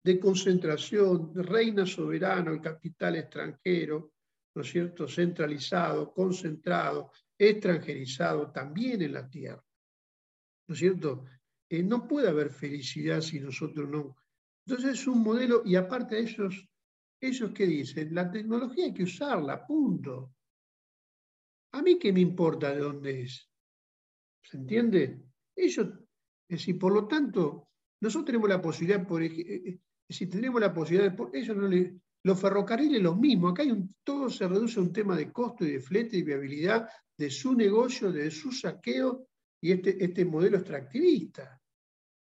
[0.05, 4.13] de concentración, de reina soberano, el capital extranjero,
[4.55, 9.65] ¿no es cierto?, centralizado, concentrado, extranjerizado también en la tierra.
[10.69, 11.25] ¿No es cierto?
[11.71, 14.19] Eh, no puede haber felicidad si nosotros no.
[14.67, 16.69] Entonces es un modelo, y aparte de ellos,
[17.19, 20.35] ellos que dicen, la tecnología hay que usarla, punto.
[21.73, 23.49] A mí qué me importa de dónde es.
[24.43, 25.23] ¿Se entiende?
[25.57, 25.89] Ellos,
[26.53, 27.69] es decir, por lo tanto,
[28.03, 31.41] nosotros tenemos la posibilidad, por, ejemplo, si tenemos la posibilidad de...
[31.41, 31.67] Eso no
[32.25, 33.65] los ferrocarriles lo mismo, acá
[34.05, 36.87] todo se reduce a un tema de costo y de flete y viabilidad
[37.17, 39.27] de su negocio, de su saqueo
[39.63, 41.59] y este, este modelo extractivista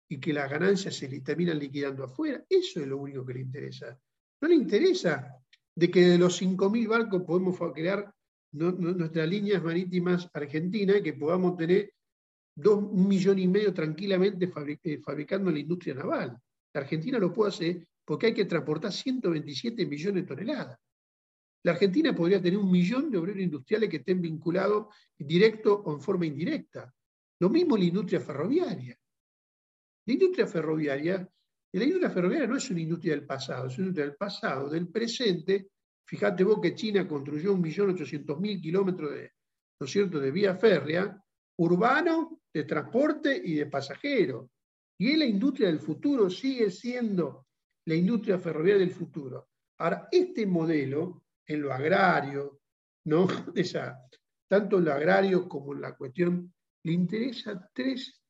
[0.09, 2.45] y que las ganancias se terminan liquidando afuera.
[2.49, 3.99] Eso es lo único que le interesa.
[4.41, 5.35] No le interesa
[5.75, 8.15] de que de los 5.000 barcos podemos crear
[8.53, 11.93] nuestras líneas marítimas argentinas y que podamos tener
[12.55, 14.51] dos, un millón y medio tranquilamente
[14.85, 16.39] eh, fabricando la industria naval.
[16.75, 20.79] La Argentina lo puede hacer porque hay que transportar 127 millones de toneladas.
[21.65, 24.87] La Argentina podría tener un millón de obreros industriales que estén vinculados
[25.17, 26.93] directo o en forma indirecta.
[27.39, 28.99] Lo mismo la industria ferroviaria.
[30.05, 31.29] La industria ferroviaria,
[31.73, 34.89] la industria ferroviaria no es una industria del pasado, es una industria del pasado, del
[34.89, 35.69] presente.
[36.05, 39.33] Fíjate vos que China construyó 1.800.000 kilómetros de,
[39.79, 41.17] ¿no de vía férrea,
[41.59, 44.49] urbano, de transporte y de pasajeros.
[44.99, 47.47] Y es la industria del futuro, sigue siendo
[47.87, 49.49] la industria ferroviaria del futuro.
[49.79, 52.61] Ahora, este modelo, en lo agrario,
[53.07, 53.27] ¿no?
[53.55, 53.99] Esa,
[54.49, 56.53] tanto en lo agrario como en la cuestión,
[56.85, 58.23] le interesa tres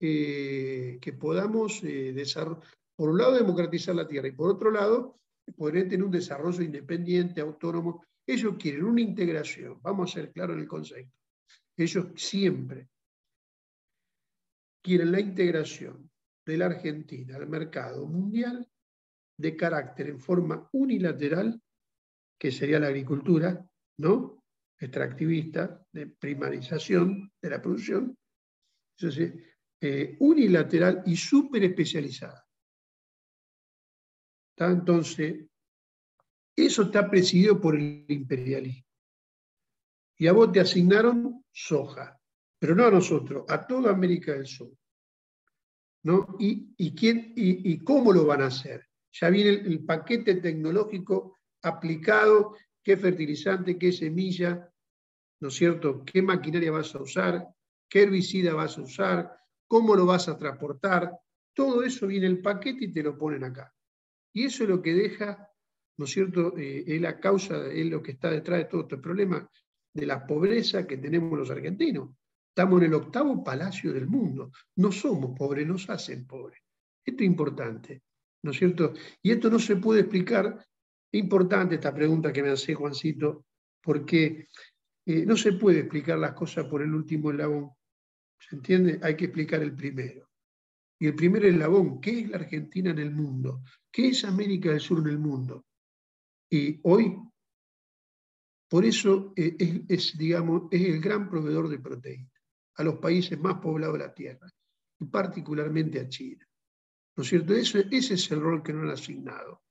[0.00, 2.62] eh, que podamos eh, desarrollar.
[2.94, 5.20] Por un lado, democratizar la tierra y por otro lado,
[5.56, 8.04] poder tener un desarrollo independiente, autónomo.
[8.26, 11.14] Ellos quieren una integración, vamos a ser claros en el concepto.
[11.76, 12.88] Ellos siempre
[14.82, 16.10] quieren la integración
[16.46, 18.66] de la Argentina al mercado mundial
[19.38, 21.60] de carácter en forma unilateral,
[22.38, 23.64] que sería la agricultura,
[23.98, 24.44] ¿no?
[24.78, 28.16] Extractivista, de primarización de la producción,
[29.80, 32.44] eh, unilateral y súper especializada.
[34.56, 35.46] Entonces,
[36.56, 38.88] eso está presidido por el imperialismo.
[40.18, 42.17] Y a vos te asignaron soja,
[42.58, 44.70] pero no a nosotros, a toda América del Sur.
[46.38, 48.86] ¿Y, quién, y, cómo lo van a hacer?
[49.12, 54.70] Ya viene el, paquete tecnológico aplicado, qué fertilizante, qué semilla,
[55.40, 56.04] ¿no es cierto?
[56.04, 57.48] ¿Qué maquinaria vas a usar?
[57.88, 59.36] ¿Qué herbicida vas a usar?
[59.66, 61.12] ¿Cómo lo vas a transportar?
[61.52, 63.72] Todo eso viene el paquete y te lo ponen acá.
[64.32, 65.50] Y eso es lo que deja,
[65.96, 66.56] ¿no es cierto?
[66.56, 69.48] Eh, es la causa, es lo que está detrás de todo este problema.
[69.90, 72.10] de la pobreza que tenemos los argentinos.
[72.58, 74.50] Estamos en el octavo palacio del mundo.
[74.74, 76.60] No somos pobres, nos hacen pobres.
[77.04, 78.02] Esto es importante,
[78.42, 78.94] ¿no es cierto?
[79.22, 80.66] Y esto no se puede explicar.
[81.12, 83.44] Es importante esta pregunta que me hace Juancito,
[83.80, 84.48] porque
[85.06, 87.70] eh, no se puede explicar las cosas por el último eslabón.
[88.40, 88.98] ¿Se entiende?
[89.04, 90.28] Hay que explicar el primero.
[90.98, 93.62] Y el primer eslabón, ¿qué es la Argentina en el mundo?
[93.88, 95.64] ¿Qué es América del Sur en el mundo?
[96.50, 97.18] Y hoy,
[98.68, 102.37] por eso eh, es, digamos, es el gran proveedor de proteínas
[102.78, 104.48] a los países más poblados de la Tierra,
[105.00, 106.46] y particularmente a China.
[107.16, 107.54] ¿No es cierto?
[107.54, 109.62] Ese, ese es el rol que nos han asignado.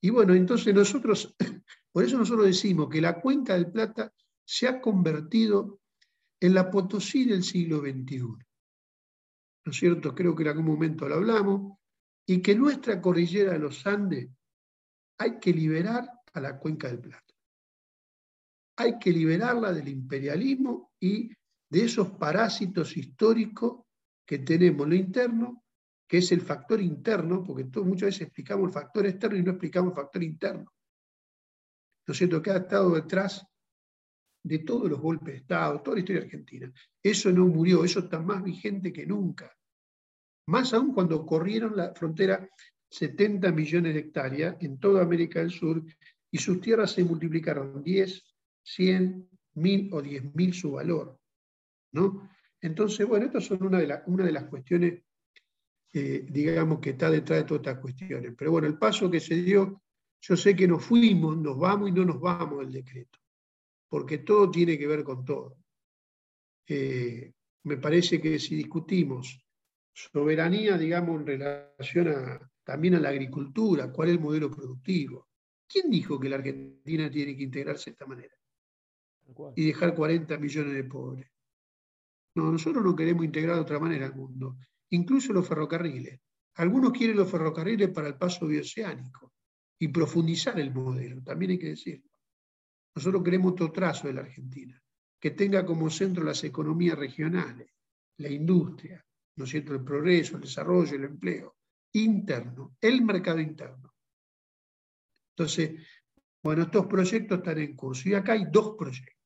[0.00, 1.34] Y bueno, entonces nosotros,
[1.92, 4.12] por eso nosotros decimos que la cuenca del Plata
[4.44, 5.80] se ha convertido
[6.40, 8.18] en la Potosí del siglo XXI.
[9.64, 10.14] ¿no es cierto?
[10.14, 11.78] Creo que en algún momento lo hablamos,
[12.26, 14.30] y que nuestra cordillera de los Andes
[15.18, 17.34] hay que liberar a la cuenca del Plata.
[18.76, 21.30] Hay que liberarla del imperialismo y
[21.74, 23.82] de esos parásitos históricos
[24.24, 25.64] que tenemos lo interno,
[26.06, 29.90] que es el factor interno, porque muchas veces explicamos el factor externo y no explicamos
[29.90, 30.72] el factor interno.
[32.06, 32.40] ¿No es cierto?
[32.40, 33.44] Que ha estado detrás
[34.44, 36.72] de todos los golpes de Estado, toda la historia argentina.
[37.02, 39.52] Eso no murió, eso está más vigente que nunca.
[40.46, 42.48] Más aún cuando corrieron la frontera
[42.88, 45.82] 70 millones de hectáreas en toda América del Sur
[46.30, 48.22] y sus tierras se multiplicaron 10,
[48.62, 51.18] 100, 1000 o 10.000 su valor.
[51.94, 52.30] ¿No?
[52.60, 55.02] Entonces, bueno, estas son una de, una de las cuestiones,
[55.92, 58.34] eh, digamos, que está detrás de todas estas cuestiones.
[58.36, 59.82] Pero bueno, el paso que se dio,
[60.20, 63.18] yo sé que nos fuimos, nos vamos y no nos vamos del decreto
[63.94, 65.56] porque todo tiene que ver con todo.
[66.66, 69.40] Eh, me parece que si discutimos
[69.92, 75.28] soberanía, digamos, en relación también a la agricultura, cuál es el modelo productivo,
[75.68, 78.34] ¿quién dijo que la Argentina tiene que integrarse de esta manera?
[79.54, 81.30] Y dejar 40 millones de pobres.
[82.34, 84.56] No, nosotros no queremos integrar de otra manera al mundo,
[84.90, 86.20] incluso los ferrocarriles.
[86.56, 89.32] Algunos quieren los ferrocarriles para el paso bioceánico
[89.78, 92.10] y profundizar el modelo, también hay que decirlo.
[92.94, 94.80] Nosotros queremos otro trazo de la Argentina,
[95.20, 97.70] que tenga como centro las economías regionales,
[98.18, 99.04] la industria,
[99.36, 101.56] ¿no es cierto?, el progreso, el desarrollo, el empleo
[101.92, 103.94] interno, el mercado interno.
[105.36, 105.80] Entonces,
[106.42, 109.16] bueno, estos proyectos están en curso y acá hay dos proyectos.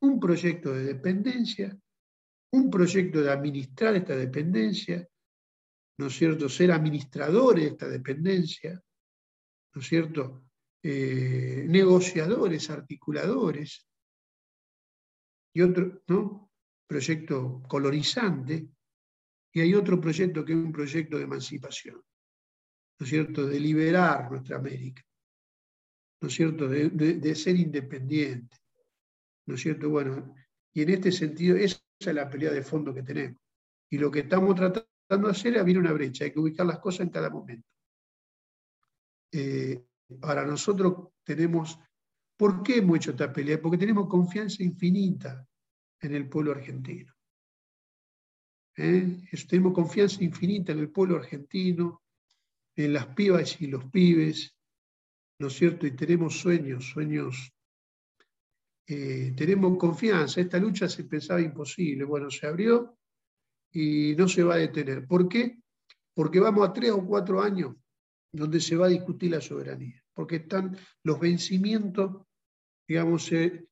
[0.00, 1.76] Un proyecto de dependencia,
[2.52, 5.06] un proyecto de administrar esta dependencia,
[5.98, 8.82] ¿no es cierto?, ser administradores de esta dependencia,
[9.74, 10.44] ¿no es cierto?,
[10.82, 13.86] eh, negociadores, articuladores,
[15.54, 16.50] y otro ¿no?
[16.86, 18.68] proyecto colorizante,
[19.52, 24.30] y hay otro proyecto que es un proyecto de emancipación, ¿no es cierto?, de liberar
[24.30, 25.02] nuestra América,
[26.20, 28.56] ¿no es cierto?, de, ser independiente,
[29.46, 29.88] ¿no es cierto?
[29.88, 30.34] Bueno,
[30.74, 33.40] y en este sentido, esa es la pelea de fondo que tenemos.
[33.90, 36.78] Y lo que estamos tratando de hacer es abrir una brecha, hay que ubicar las
[36.78, 37.68] cosas en cada momento.
[39.32, 39.86] Eh,
[40.22, 41.78] Ahora, nosotros tenemos,
[42.36, 43.60] ¿por qué hemos hecho esta pelea?
[43.60, 45.46] Porque tenemos confianza infinita
[46.00, 47.12] en el pueblo argentino.
[48.76, 49.22] ¿Eh?
[49.48, 52.02] Tenemos confianza infinita en el pueblo argentino,
[52.76, 54.54] en las pibas y los pibes,
[55.40, 55.86] ¿no es cierto?
[55.86, 57.52] Y tenemos sueños, sueños.
[58.86, 60.40] Eh, tenemos confianza.
[60.40, 62.04] Esta lucha se pensaba imposible.
[62.04, 62.96] Bueno, se abrió
[63.72, 65.06] y no se va a detener.
[65.06, 65.58] ¿Por qué?
[66.14, 67.74] Porque vamos a tres o cuatro años
[68.32, 72.22] donde se va a discutir la soberanía, porque están los vencimientos,
[72.86, 73.66] digamos, eh,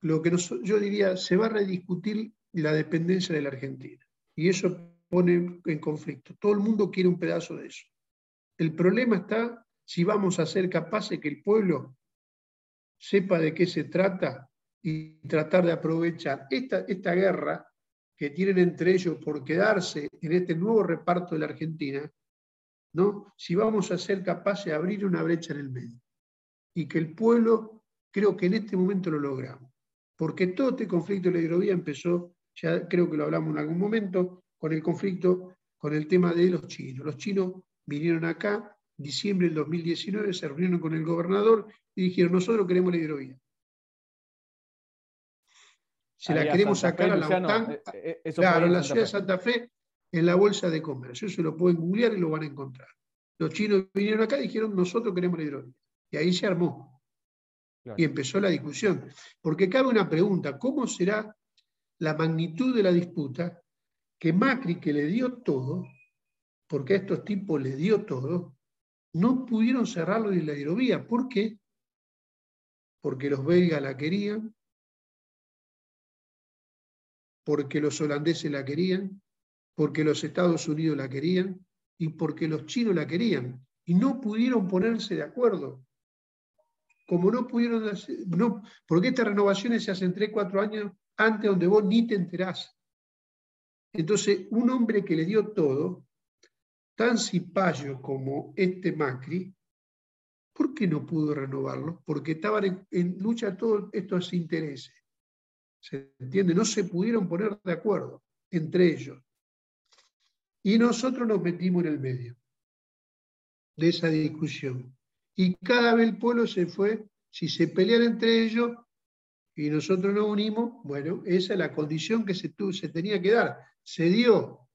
[0.00, 4.04] lo que yo diría, se va a rediscutir la dependencia de la Argentina.
[4.34, 6.34] Y eso pone en conflicto.
[6.40, 7.86] Todo el mundo quiere un pedazo de eso.
[8.58, 11.96] El problema está si vamos a ser capaces que el pueblo
[13.02, 14.48] sepa de qué se trata
[14.80, 17.66] y tratar de aprovechar esta, esta guerra
[18.16, 22.08] que tienen entre ellos por quedarse en este nuevo reparto de la Argentina
[22.92, 23.34] ¿no?
[23.36, 26.00] si vamos a ser capaces de abrir una brecha en el medio.
[26.74, 29.72] Y que el pueblo, creo que en este momento lo logramos.
[30.16, 33.78] Porque todo este conflicto de la hidrovía empezó, ya creo que lo hablamos en algún
[33.78, 37.04] momento, con el conflicto, con el tema de los chinos.
[37.04, 42.66] Los chinos vinieron acá, diciembre del 2019, se reunieron con el gobernador y dijeron, nosotros
[42.66, 43.38] queremos la hidrovía.
[46.16, 47.72] Se la queremos sacar a la OTAN.
[47.92, 49.72] Eh, eh, claro, en la ciudad de Santa Fe
[50.12, 51.26] en la bolsa de comercio.
[51.26, 52.88] Eso lo pueden googlear y lo van a encontrar.
[53.38, 55.74] Los chinos vinieron acá y dijeron, nosotros queremos la hidrovía.
[56.10, 57.02] Y ahí se armó.
[57.96, 59.04] Y empezó la discusión.
[59.40, 61.36] Porque cabe una pregunta, ¿cómo será
[61.98, 63.60] la magnitud de la disputa
[64.18, 65.88] que Macri, que le dio todo,
[66.68, 68.56] porque a estos tipos le dio todo,
[69.14, 71.04] no pudieron cerrarlo de la hidrovía?
[71.04, 71.58] ¿Por qué?
[73.02, 74.54] Porque los belgas la querían,
[77.44, 79.20] porque los holandeses la querían,
[79.74, 81.66] porque los Estados Unidos la querían
[81.98, 83.66] y porque los chinos la querían.
[83.84, 85.84] Y no pudieron ponerse de acuerdo.
[87.06, 87.90] Como no pudieron
[88.28, 92.74] no, porque estas renovaciones se hacen tres, cuatro años antes donde vos ni te enterás.
[93.92, 96.06] Entonces, un hombre que le dio todo,
[96.94, 99.52] tan cipayo como este Macri,
[100.52, 102.02] ¿por qué no pudo renovarlo?
[102.04, 104.94] Porque estaban en, lucha todos estos intereses.
[105.80, 106.54] ¿Se entiende?
[106.54, 109.22] No se pudieron poner de acuerdo entre ellos.
[110.62, 112.36] Y nosotros nos metimos en el medio
[113.76, 114.96] de esa discusión.
[115.34, 118.76] Y cada vez el pueblo se fue, si se pelean entre ellos
[119.56, 122.48] y nosotros nos unimos, bueno, esa es la condición que se,
[122.90, 123.58] tenía que dar.
[123.82, 124.68] Se dio.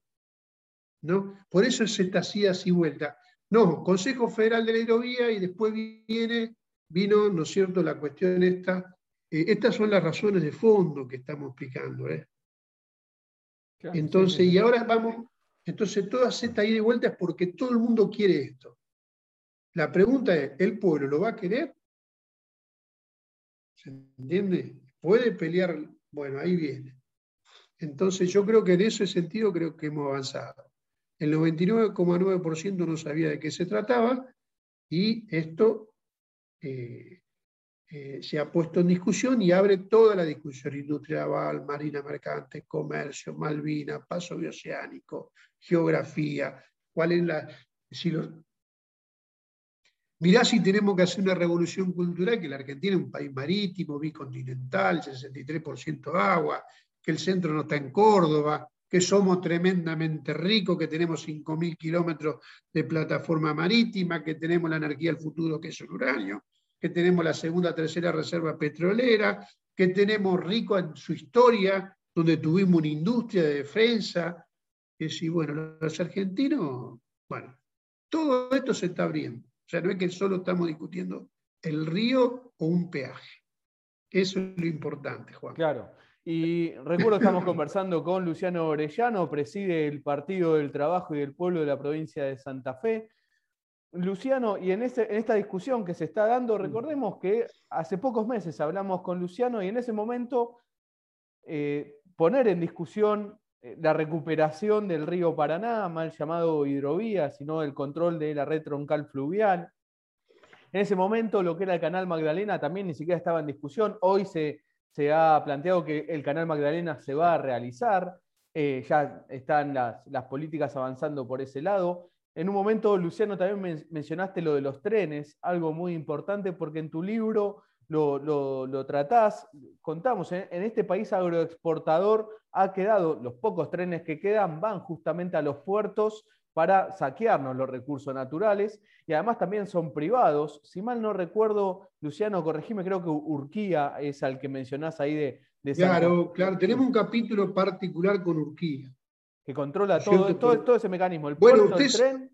[1.02, 1.38] ¿no?
[1.48, 3.16] Por eso se está así, así vuelta.
[3.50, 6.56] No, Consejo Federal de la Hidrovía y después viene,
[6.88, 8.94] vino, ¿no es cierto?, la cuestión esta.
[9.30, 12.08] Eh, estas son las razones de fondo que estamos explicando.
[12.08, 12.26] ¿eh?
[13.94, 15.26] entonces, y ahora vamos,
[15.64, 18.78] entonces toda esta ida y vuelta es porque todo el mundo quiere esto.
[19.74, 21.74] La pregunta es, ¿el pueblo lo va a querer?
[23.74, 24.76] ¿Se entiende?
[25.00, 25.78] ¿Puede pelear?
[26.10, 26.96] Bueno, ahí viene.
[27.78, 30.67] Entonces yo creo que en ese sentido creo que hemos avanzado.
[31.18, 34.26] El 99,9% no sabía de qué se trataba
[34.88, 35.94] y esto
[36.60, 37.22] eh,
[37.90, 42.64] eh, se ha puesto en discusión y abre toda la discusión, industria naval, marina mercante,
[42.66, 46.62] comercio, Malvina, paso bioceánico, geografía,
[46.92, 47.48] cuál es la...
[47.90, 48.12] Si
[50.20, 53.98] Mirá si tenemos que hacer una revolución cultural, que la Argentina es un país marítimo,
[53.98, 56.64] bicontinental, 63% agua,
[57.00, 62.36] que el centro no está en Córdoba, que somos tremendamente ricos, que tenemos 5.000 kilómetros
[62.72, 66.44] de plataforma marítima, que tenemos la energía del futuro, que es el uranio,
[66.80, 72.78] que tenemos la segunda, tercera reserva petrolera, que tenemos rico en su historia, donde tuvimos
[72.78, 74.44] una industria de defensa.
[74.98, 77.56] Que si, bueno, los argentinos, bueno,
[78.08, 79.46] todo esto se está abriendo.
[79.46, 81.28] O sea, no es que solo estamos discutiendo
[81.62, 83.42] el río o un peaje.
[84.10, 85.54] Eso es lo importante, Juan.
[85.54, 85.92] Claro.
[86.30, 91.34] Y recuerdo que estamos conversando con Luciano Orellano, preside el Partido del Trabajo y del
[91.34, 93.08] Pueblo de la provincia de Santa Fe.
[93.92, 96.60] Luciano, y en, esta discusión que se está dando, mm.
[96.60, 100.58] recordemos que hace pocos meses hablamos con Luciano y en ese momento
[101.46, 107.72] eh, poner en discusión eh, la recuperación del río Paraná, mal llamado hidrovía, sino el
[107.72, 109.72] control de la red troncal fluvial.
[110.72, 113.96] En ese momento lo que era el canal Magdalena también ni siquiera estaba en discusión.
[114.02, 114.67] Hoy se,
[115.12, 118.18] ha planteado que el canal Magdalena se va a realizar.
[118.54, 122.10] Eh, ya están las, las políticas avanzando por ese lado.
[122.34, 126.90] En un momento, Luciano, también mencionaste lo de los trenes, algo muy importante porque en
[126.90, 129.48] tu libro lo, tratás,
[129.80, 130.48] contamos, ¿eh?
[130.50, 135.58] en este país agroexportador ha quedado, los pocos trenes que quedan van justamente a los
[135.58, 136.26] puertos
[136.58, 140.60] para saquearnos los recursos naturales y además también son privados.
[140.64, 145.40] Si mal no recuerdo, Luciano, corregime, creo que Urquía es al que mencionás ahí de...
[145.62, 148.92] de claro, claro, tenemos un capítulo particular con Urquía
[149.44, 151.28] que controla todo, todo, ese mecanismo.
[151.28, 152.28] El bueno, puerto, tren.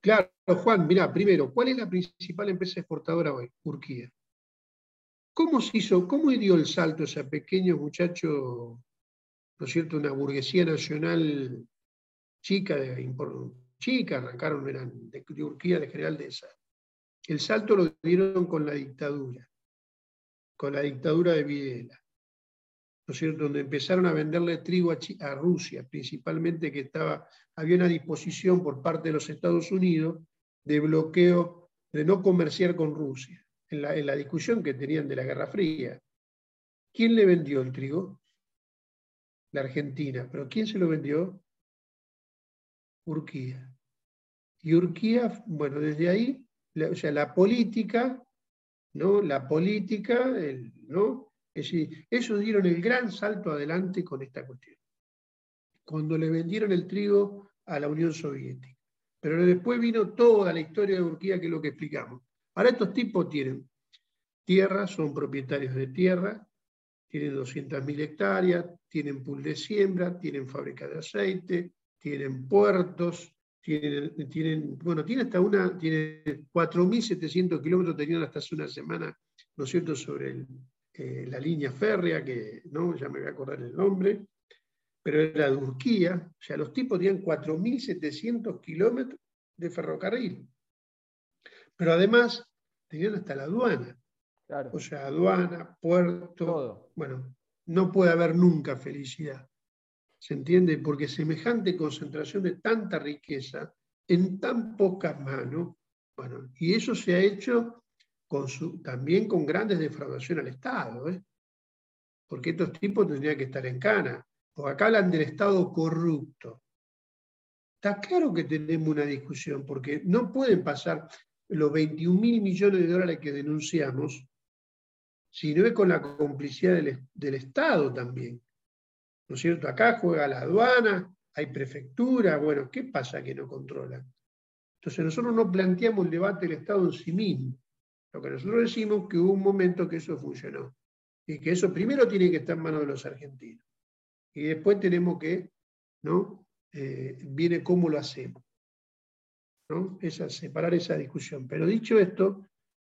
[0.00, 3.52] Claro, Juan, mira, primero, ¿cuál es la principal empresa exportadora hoy?
[3.62, 4.10] Turquía.
[5.34, 8.80] ¿Cómo se hizo, cómo dio el salto ese pequeño muchacho,
[9.58, 11.68] ¿no es cierto?, una burguesía nacional
[12.44, 13.10] chica, de,
[13.80, 16.46] chica, arrancaron, eran de Turquía, de General de esa.
[17.26, 19.48] El salto lo dieron con la dictadura,
[20.54, 21.98] con la dictadura de Videla.
[23.06, 27.26] ¿no es cierto?, donde empezaron a venderle trigo a, Rusia, principalmente que estaba,
[27.56, 30.22] había una disposición por parte de los Estados Unidos
[30.64, 35.16] de bloqueo, de no comerciar con Rusia, en la, en la discusión que tenían de
[35.16, 35.98] la Guerra Fría.
[36.92, 38.20] ¿Quién le vendió el trigo?
[39.52, 40.28] La Argentina.
[40.30, 41.43] ¿Pero quién se lo vendió?
[43.04, 43.70] Urquía.
[44.62, 46.46] Y Urquía, bueno, desde ahí,
[46.90, 48.22] o sea, la política,
[48.94, 49.20] ¿no?
[49.20, 51.32] La política, el, ¿no?
[51.52, 54.76] Es decir, ellos dieron el gran salto adelante con esta cuestión,
[55.84, 58.76] cuando le vendieron el trigo a la Unión Soviética.
[59.20, 62.22] Pero después vino toda la historia de Turquía, que es lo que explicamos.
[62.54, 63.68] Ahora estos tipos tienen
[64.44, 66.46] tierra, son propietarios de tierra,
[67.08, 71.72] tienen 200.000 hectáreas, tienen pool de siembra, tienen fábrica de aceite,
[72.04, 78.68] tienen puertos, tienen, tienen bueno, tiene hasta una, tiene 4.700 kilómetros, tenían hasta hace una
[78.68, 79.18] semana,
[79.56, 80.46] ¿no es cierto?, sobre el,
[80.92, 84.26] eh, la línea férrea, que no, ya me voy a acordar el nombre,
[85.02, 89.18] pero era de Turquía, o sea, los tipos tenían 4.700 kilómetros
[89.56, 90.46] de ferrocarril.
[91.74, 92.44] Pero además
[92.86, 93.98] tenían hasta la aduana.
[94.72, 97.34] O sea, aduana, puerto, bueno,
[97.64, 99.48] no puede haber nunca felicidad.
[100.24, 100.78] ¿Se entiende?
[100.78, 103.74] Porque semejante concentración de tanta riqueza
[104.08, 105.74] en tan pocas manos,
[106.16, 107.84] bueno, y eso se ha hecho
[108.82, 111.22] también con grandes defraudaciones al Estado, ¿eh?
[112.26, 114.26] porque estos tipos tendrían que estar en cana.
[114.54, 116.62] Porque acá hablan del Estado corrupto.
[117.74, 121.06] Está claro que tenemos una discusión, porque no pueden pasar
[121.48, 124.26] los 21 mil millones de dólares que denunciamos,
[125.30, 126.80] si no es con la complicidad
[127.12, 128.40] del, Estado también.
[129.28, 129.68] ¿No es cierto?
[129.68, 134.06] Acá juega la aduana, hay prefectura, bueno, ¿qué pasa que no controlan?
[134.80, 137.58] Entonces nosotros no planteamos el debate del Estado en sí mismo.
[138.12, 140.76] Lo que nosotros decimos que hubo un momento que eso funcionó.
[141.26, 143.64] Y que eso primero tiene que estar en manos de los argentinos.
[144.34, 145.50] Y después tenemos que,
[146.02, 146.46] ¿no?
[146.72, 148.44] Eh, viene cómo lo hacemos.
[149.70, 149.98] ¿no?
[150.00, 151.48] Esa, separar esa discusión.
[151.48, 152.46] Pero dicho esto,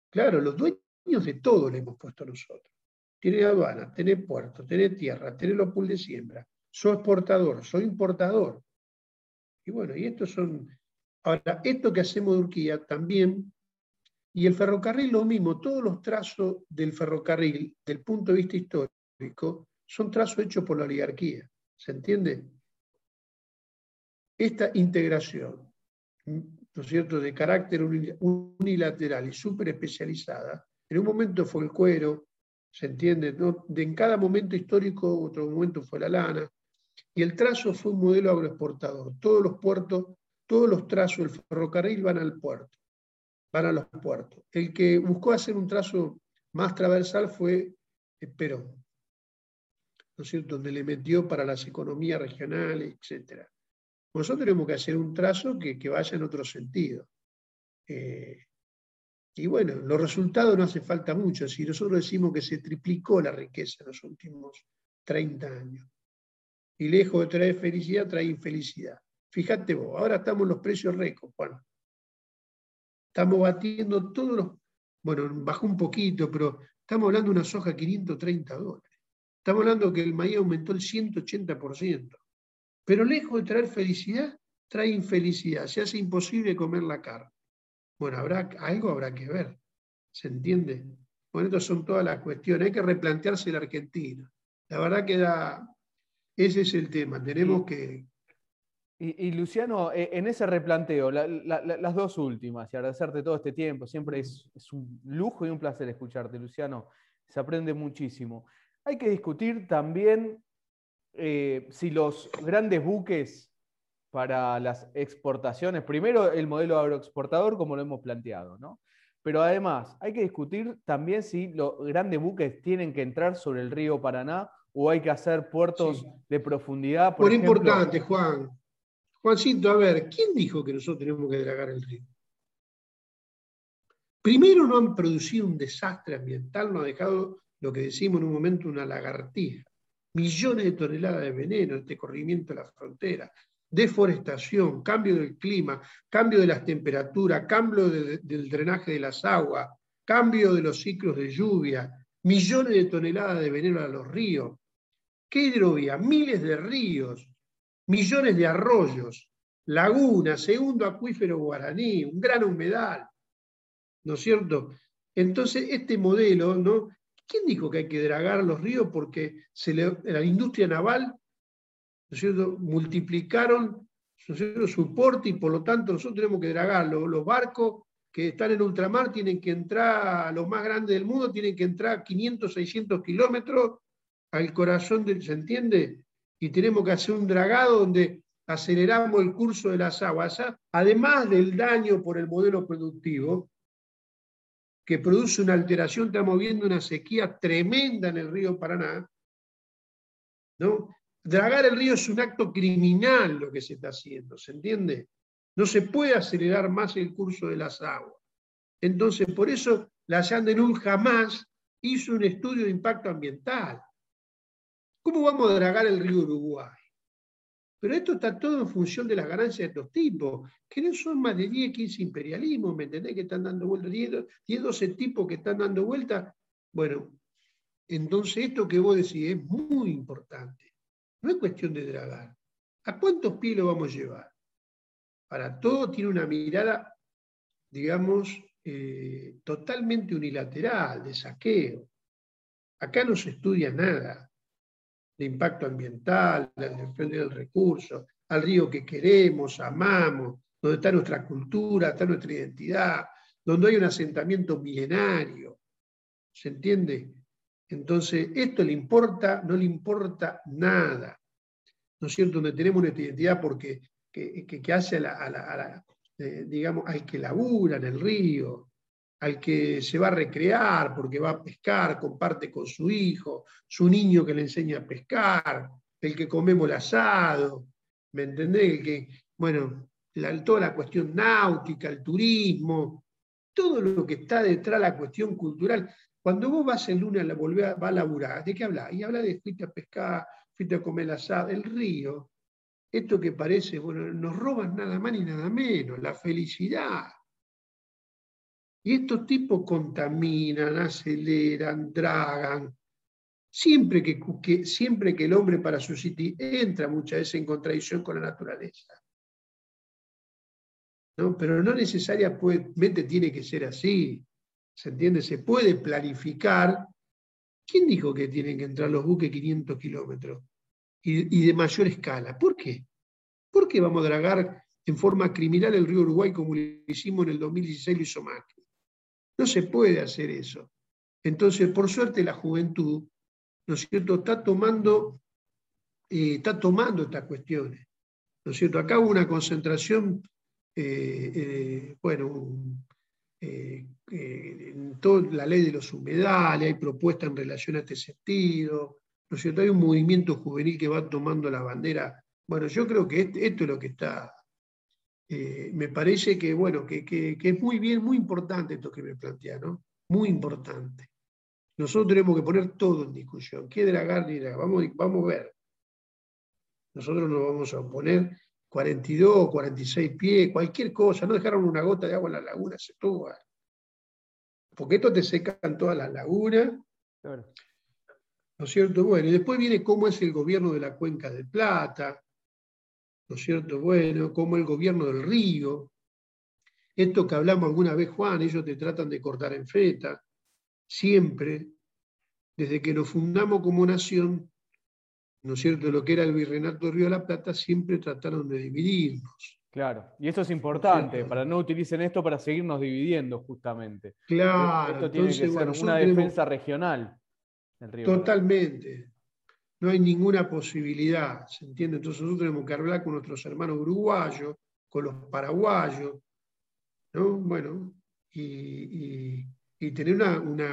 [0.09, 2.76] claro, los dueños de todo le hemos puesto nosotros.
[3.19, 6.47] Tiene aduana, tiene puerto, tiene tierra, tiene los pools de siembra.
[6.69, 8.61] Soy exportador, soy importador.
[9.65, 10.69] Y bueno, y estos son.
[11.23, 13.51] Ahora, esto que hacemos de Turquía también,
[14.33, 19.67] y el ferrocarril lo mismo, todos los trazos del ferrocarril, del punto de vista histórico,
[19.85, 21.49] son trazos hechos por la oligarquía.
[21.75, 22.45] ¿Se entiende?
[24.37, 25.73] Esta integración,
[26.25, 32.26] ¿no es cierto?, de carácter unilateral y súper especializada, en un momento fue el cuero,
[32.71, 33.33] ¿se entiende?
[33.67, 36.51] De en cada momento histórico, otro momento fue la lana,
[37.13, 39.13] y el trazo fue un modelo agroexportador.
[39.19, 40.05] Todos los puertos,
[40.45, 42.77] todos los trazos del ferrocarril van al puerto,
[43.51, 44.43] van a los puertos.
[44.51, 46.19] El que buscó hacer un trazo
[46.53, 47.73] más transversal fue
[48.35, 48.83] Perón,
[50.17, 53.47] ¿no es cierto?, donde le metió para las economías regionales, etcétera.
[54.13, 57.07] Nosotros tenemos que hacer un trazo que, vaya en otro sentido.
[57.87, 58.45] Eh,
[59.37, 61.47] y bueno, los resultados no hace falta mucho.
[61.47, 64.65] Si nosotros decimos que se triplicó la riqueza en los últimos
[65.03, 65.87] 30 años,
[66.79, 68.99] y lejos de traer felicidad, trae infelicidad.
[69.31, 71.59] Fíjate vos, ahora estamos en los precios récord, Juan.
[73.07, 74.51] Estamos batiendo todos los.
[75.03, 78.91] Bueno, bajó un poquito, pero estamos hablando de una soja 530 dólares.
[79.37, 82.17] Estamos hablando que el maíz aumentó el 180%.
[82.85, 85.67] Pero lejos de traer felicidad, trae infelicidad.
[85.67, 87.31] Se hace imposible comer la carne.
[87.99, 89.57] Bueno, habrá, algo habrá que ver.
[90.11, 90.85] ¿Se entiende?
[91.31, 92.67] Bueno, estas son todas las cuestiones.
[92.67, 94.31] Hay que replantearse la Argentina.
[94.69, 95.75] La verdad que da,
[96.35, 97.23] ese es el tema.
[97.23, 98.05] Tenemos que...
[98.99, 104.19] Y, Luciano, e, en ese replanteo, las dos últimas, y agradecerte todo este tiempo, siempre
[104.19, 106.87] es, es un lujo y un placer escucharte, Luciano.
[107.27, 108.47] Se aprende muchísimo.
[108.83, 110.43] Hay que discutir también
[111.13, 113.51] eh, si los grandes buques
[114.11, 118.79] para las exportaciones, primero el modelo agroexportador como lo hemos planteado, ¿no?
[119.21, 123.71] Pero además hay que discutir también si los grandes buques tienen que entrar sobre el
[123.71, 127.15] río Paraná o hay que hacer puertos de profundidad.
[127.15, 128.49] Por, importante, Juan.
[129.21, 132.03] Juancito, a ver, ¿quién dijo que nosotros tenemos que dragar el río?
[134.21, 138.33] Primero no han producido un desastre ambiental, no ha dejado lo que decimos en un
[138.33, 139.67] momento una lagartija
[140.17, 143.31] millones de toneladas de veneno, este corrimiento de la frontera,
[143.69, 149.69] deforestación, cambio del clima, cambio de las temperaturas, cambio del drenaje de las aguas,
[150.05, 151.91] cambio de los ciclos de lluvia,
[152.23, 154.57] millones de toneladas de veneno a los ríos.
[155.29, 155.97] ¿Qué hidrovía?
[155.97, 157.27] Miles de ríos,
[157.87, 159.29] millones de arroyos,
[159.65, 163.05] lagunas, segundo acuífero guaraní, un gran humedal.
[164.05, 164.71] ¿No es cierto?
[165.13, 166.89] Entonces, este modelo ¿no?
[167.27, 168.87] ¿Quién dijo que hay que dragar los ríos?
[168.91, 171.13] Porque se la industria naval
[172.59, 173.87] multiplicaron
[174.17, 177.07] su porte y por lo tanto nosotros tenemos que dragarlo.
[177.07, 181.55] Los barcos que están en ultramar tienen que entrar, los más grandes del mundo, tienen
[181.55, 183.79] que entrar 500, 600 kilómetros
[184.31, 186.03] al corazón del, ¿se entiende?
[186.39, 190.41] Y tenemos que hacer un dragado donde aceleramos el curso de las aguas,
[190.71, 193.49] además del daño por el modelo productivo,
[194.85, 199.05] que produce una alteración, estamos viendo una sequía tremenda en el río Paraná,
[200.59, 200.95] ¿no?
[201.27, 205.09] Dragar el río es un acto criminal lo que se está haciendo, ¿se entiende?
[205.57, 208.15] No se puede acelerar más el curso de las aguas.
[208.79, 211.45] Entonces, por eso la Yandenun jamás
[211.81, 213.81] hizo un estudio de impacto ambiental.
[215.03, 216.71] ¿Cómo vamos a dragar el río Uruguay?
[217.81, 221.19] Pero esto está todo en función de las ganancias de estos tipos, que no son
[221.19, 223.13] más de 10, 15 imperialismos, ¿me entendés?
[223.13, 226.33] Que están dando vueltas, 10, 12 tipos que están dando vueltas.
[226.71, 227.11] Bueno,
[227.85, 230.66] entonces esto que vos decís es muy importante.
[231.21, 232.35] No es cuestión de dragar.
[232.85, 234.31] ¿A cuántos pies lo vamos a llevar?
[235.27, 236.95] Para todo tiene una mirada,
[237.69, 241.89] digamos, eh, totalmente unilateral, de saqueo.
[242.79, 244.23] Acá no se estudia nada.
[245.19, 251.25] de impacto ambiental, de defender el recurso, al río que queremos, amamos, donde está nuestra
[251.25, 253.07] cultura, está nuestra identidad,
[253.43, 255.59] donde hay un asentamiento milenario.
[256.31, 257.15] ¿Se entiende?
[257.69, 261.19] Entonces, esto le importa, no le importa nada.
[261.99, 262.35] ¿No es cierto?
[262.35, 265.85] Donde tenemos nuestra identidad porque que, hace a la,
[266.17, 268.69] eh, digamos, al que labura en el río,
[269.19, 273.89] al que se va a recrear porque va a pescar, comparte con su hijo, su
[273.89, 277.67] niño que le enseña a pescar, el que comemos el asado,
[278.13, 278.83] ¿me entendés?
[278.83, 279.07] que,
[279.37, 279.89] bueno,
[280.43, 283.03] toda la cuestión náutica, el turismo,
[283.53, 285.89] todo lo que está detrás de la cuestión cultural.
[286.27, 288.91] Cuando vos vas el lunes a va a laburar, ¿de qué hablas?
[288.91, 292.31] Y habla de fuiste a pescar, fuiste a comer el asado, el río.
[292.91, 297.05] Esto que parece, bueno, nos roban nada más ni nada menos, la felicidad.
[298.83, 302.75] Y estos tipos contaminan, aceleran, dragan.
[303.49, 308.19] Siempre que, siempre que el hombre para su sitio entra muchas veces en contradicción con
[308.19, 308.93] la naturaleza.
[311.19, 311.37] ¿No?
[311.37, 314.21] Pero no necesariamente tiene que ser así.
[314.77, 315.23] ¿Se entiende?
[315.23, 316.87] Se puede planificar.
[317.65, 320.43] ¿Quién dijo que tienen que entrar los buques 500 kilómetros?
[321.03, 322.37] Y, de mayor escala.
[322.37, 322.85] ¿Por qué?
[323.51, 327.31] ¿Por qué vamos a dragar en forma criminal el río Uruguay como lo hicimos en
[327.31, 328.63] el 2016 lo hizo Macri?
[329.39, 330.69] No se puede hacer eso.
[331.23, 333.03] Entonces, por suerte, la juventud,
[333.67, 335.21] ¿no es cierto?, está tomando,
[336.09, 337.87] eh, está tomando estas cuestiones.
[338.45, 338.79] ¿No cierto?
[338.79, 340.21] Acá hubo una concentración,
[340.75, 342.47] eh, eh, bueno,
[343.39, 349.35] en toda la ley de los humedales, hay propuestas en relación a este sentido, ¿no
[349.35, 349.61] es cierto?
[349.61, 352.23] Hay un movimiento juvenil que va tomando la bandera.
[352.47, 354.37] Bueno, yo creo que esto es lo que está
[355.29, 359.59] eh, me parece que, bueno, que, es muy bien, muy importante esto que me plantea,
[359.59, 359.83] ¿no?
[360.09, 361.09] Muy importante.
[361.77, 363.67] Nosotros tenemos que poner todo en discusión.
[363.67, 364.59] ¿Qué dragar ni dragar?
[364.59, 365.55] Vamos, vamos a ver.
[366.95, 368.37] Nosotros nos vamos a poner
[368.69, 371.25] 42, 46 pies, cualquier cosa.
[371.25, 373.31] No dejaron una gota de agua en la laguna, se tuvo.
[374.75, 376.73] Porque esto te secan todas las lagunas.
[377.23, 379.03] ¿No es cierto?
[379.03, 382.23] Bueno, y después viene cómo es el gobierno de la cuenca del Plata,
[383.29, 383.79] ¿no es cierto?
[383.79, 385.91] Bueno, como el gobierno del río.
[386.95, 390.23] Esto que hablamos alguna vez, Juan, ellos te tratan de cortar en feta,
[390.87, 391.67] siempre,
[392.55, 394.51] desde que nos fundamos como nación,
[395.47, 395.89] ¿no es cierto?
[395.89, 399.59] Lo que era el virreinato del Río de la Plata, siempre trataron de dividirnos.
[399.71, 404.15] Claro, y eso es importante, para no utilicen esto para seguirnos dividiendo justamente.
[404.27, 404.93] Claro.
[404.93, 407.15] Esto tiene que ser una defensa regional.
[408.03, 409.11] Totalmente
[409.79, 411.97] no hay ninguna posibilidad, ¿se entiende?
[411.97, 414.55] Entonces nosotros tenemos que hablar con nuestros hermanos uruguayos,
[414.89, 416.15] con los paraguayos,
[417.13, 417.37] ¿no?
[417.37, 417.93] Bueno,
[418.31, 419.45] y,
[419.93, 420.21] tener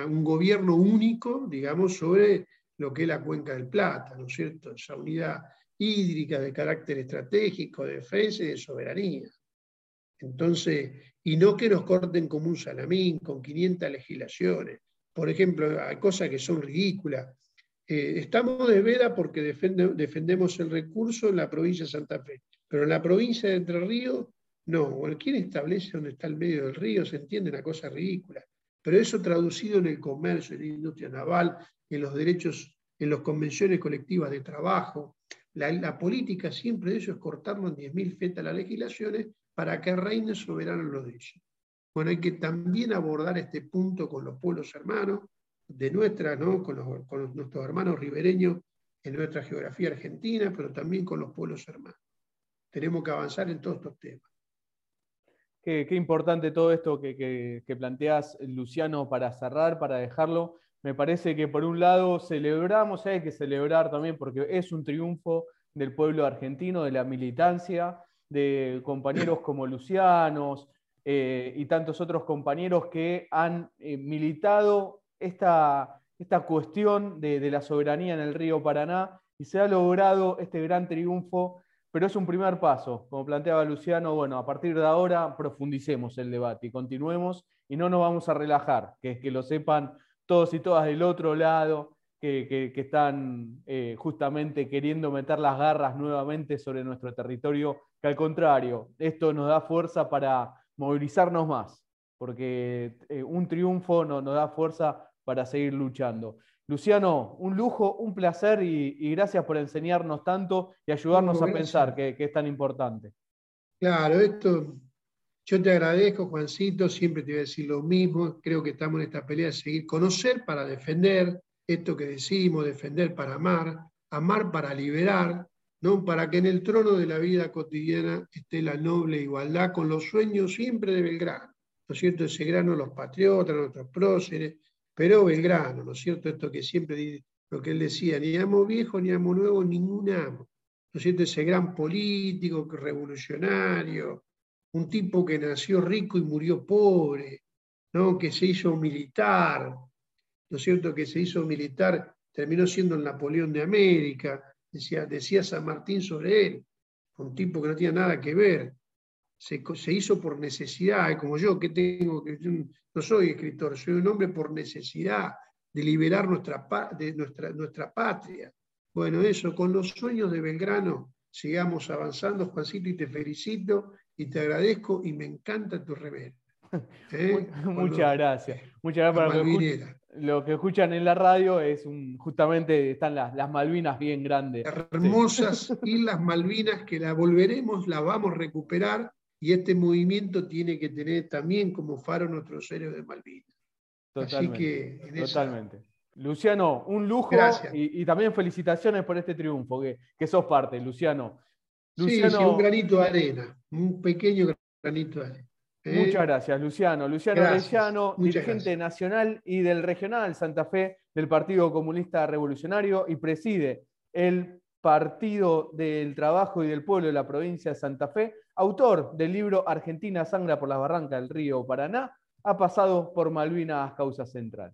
[0.06, 2.46] un gobierno único, digamos, sobre
[2.78, 4.72] lo que es la cuenca del Plata, ¿no es cierto?
[4.72, 5.42] Esa unidad
[5.78, 9.28] hídrica de carácter estratégico, de defensa y de soberanía.
[10.20, 14.80] Entonces, y no que nos corten como un salamín con 500 legislaciones.
[15.12, 17.28] Por ejemplo, hay cosas que son ridículas
[17.86, 22.84] eh, estamos de veda porque defendemos el recurso en la provincia de Santa Fe, pero
[22.84, 24.26] en la provincia de Entre Ríos,
[24.66, 25.02] no.
[25.18, 27.04] ¿quién establece dónde está el medio del río?
[27.04, 28.42] Se entiende una cosa ridícula.
[28.80, 31.58] Pero eso traducido en el comercio, en la industria naval,
[31.90, 35.16] en los derechos, en las convenciones colectivas de trabajo,
[35.54, 40.34] la, política siempre de eso es cortarnos en 10.000 fetas las legislaciones para que reine
[40.34, 41.40] soberano lo de ellos.
[41.94, 45.20] Bueno, hay que también abordar este punto con los pueblos hermanos,
[45.66, 46.62] de nuestra, ¿no?
[46.62, 46.76] con,
[47.34, 48.58] nuestros hermanos ribereños
[49.02, 52.00] en nuestra geografía argentina, pero también con los pueblos hermanos.
[52.70, 54.30] Tenemos que avanzar en todos estos temas.
[55.62, 60.56] Qué, importante todo esto que, que, planteas, Luciano, para cerrar, para dejarlo.
[60.84, 65.46] Me parece que por un lado celebramos, hay que celebrar también porque es un triunfo
[65.72, 70.68] del pueblo argentino, de la militancia, de compañeros como Lucianos
[71.02, 78.12] eh, y tantos otros compañeros que han eh, militado esta, esta cuestión de, la soberanía
[78.12, 82.60] en el río Paraná y se ha logrado este gran triunfo, pero es un primer
[82.60, 83.06] paso.
[83.08, 87.88] Como planteaba Luciano, bueno, a partir de ahora profundicemos el debate y continuemos y no
[87.88, 89.96] nos vamos a relajar, que, que lo sepan
[90.26, 96.58] todos y todas del otro lado, que, están eh, justamente queriendo meter las garras nuevamente
[96.58, 101.84] sobre nuestro territorio, que al contrario, esto nos da fuerza para movilizarnos más,
[102.18, 106.38] porque eh, un triunfo nos da fuerza para seguir luchando.
[106.66, 112.16] Luciano, un lujo, un placer y, gracias por enseñarnos tanto y ayudarnos a pensar que,
[112.18, 113.12] es tan importante.
[113.78, 114.74] Claro, esto
[115.46, 118.40] yo te agradezco, Juancito, siempre te voy a decir lo mismo.
[118.40, 123.14] Creo que estamos en esta pelea de seguir conocer para defender esto que decimos, defender
[123.14, 123.78] para amar,
[124.10, 125.46] amar para liberar,
[125.82, 126.02] ¿no?
[126.02, 130.04] para que en el trono de la vida cotidiana esté la noble igualdad con los
[130.04, 131.52] sueños siempre de Belgrano.
[131.86, 132.24] ¿No es cierto?
[132.24, 134.56] Ese grano, los patriotas, nuestros próceres,
[134.94, 136.30] pero Belgrano, ¿no es cierto?
[136.30, 140.08] Esto que siempre dice, lo que él decía, ni amo viejo, ni amo nuevo, ningún
[140.10, 140.48] amo.
[140.92, 141.24] ¿No es cierto?
[141.24, 144.24] Ese gran político, revolucionario,
[144.74, 147.42] un tipo que nació rico y murió pobre,
[147.92, 148.18] ¿no?
[148.18, 149.72] que se hizo militar,
[150.50, 150.92] ¿no es cierto?
[150.92, 156.46] Que se hizo militar, terminó siendo el Napoleón de América, decía, decía San Martín sobre
[156.46, 156.66] él,
[157.18, 158.74] un tipo que no tenía nada que ver,
[159.38, 159.62] se,
[159.92, 164.50] hizo por necesidad, como yo, que tengo, que no soy escritor, soy un hombre por
[164.50, 165.34] necesidad
[165.72, 166.66] de liberar nuestra,
[166.98, 168.52] de nuestra, nuestra patria.
[168.92, 174.40] Bueno, eso, con los sueños de Belgrano, sigamos avanzando, Juancito, y te felicito y te
[174.40, 176.34] agradezco y me encanta tu remera.
[177.12, 177.46] ¿Eh?
[177.64, 178.60] Muchas gracias.
[178.82, 183.98] Muchas gracias lo que escuchan en la radio es un, justamente están las, las Malvinas
[183.98, 184.64] bien grandes.
[184.66, 190.88] Hermosas Islas Malvinas que la volveremos, la vamos a recuperar y este movimiento tiene que
[190.90, 193.48] tener también como faro nuestros héroes de Malvinas.
[194.12, 195.00] Totalmente.
[195.16, 195.82] totalmente.
[196.16, 197.30] Luciano, un lujo
[197.72, 201.40] y, también felicitaciones por este triunfo, que, que sos parte, Luciano.
[201.96, 202.38] Luciano.
[202.38, 205.48] Sí, un granito de arena, un pequeño granito de arena.
[205.84, 206.04] ¿eh?
[206.06, 207.08] Muchas gracias, Luciano.
[207.08, 213.84] Luciano Arellano, dirigente nacional y del regional Santa Fe del Partido Comunista Revolucionario y preside
[214.12, 219.32] el Partido del Trabajo y del Pueblo de la provincia de Santa Fe, autor del
[219.32, 224.72] libro Argentina sangra por las barrancas del río Paraná, ha pasado por Malvinas Causa Central.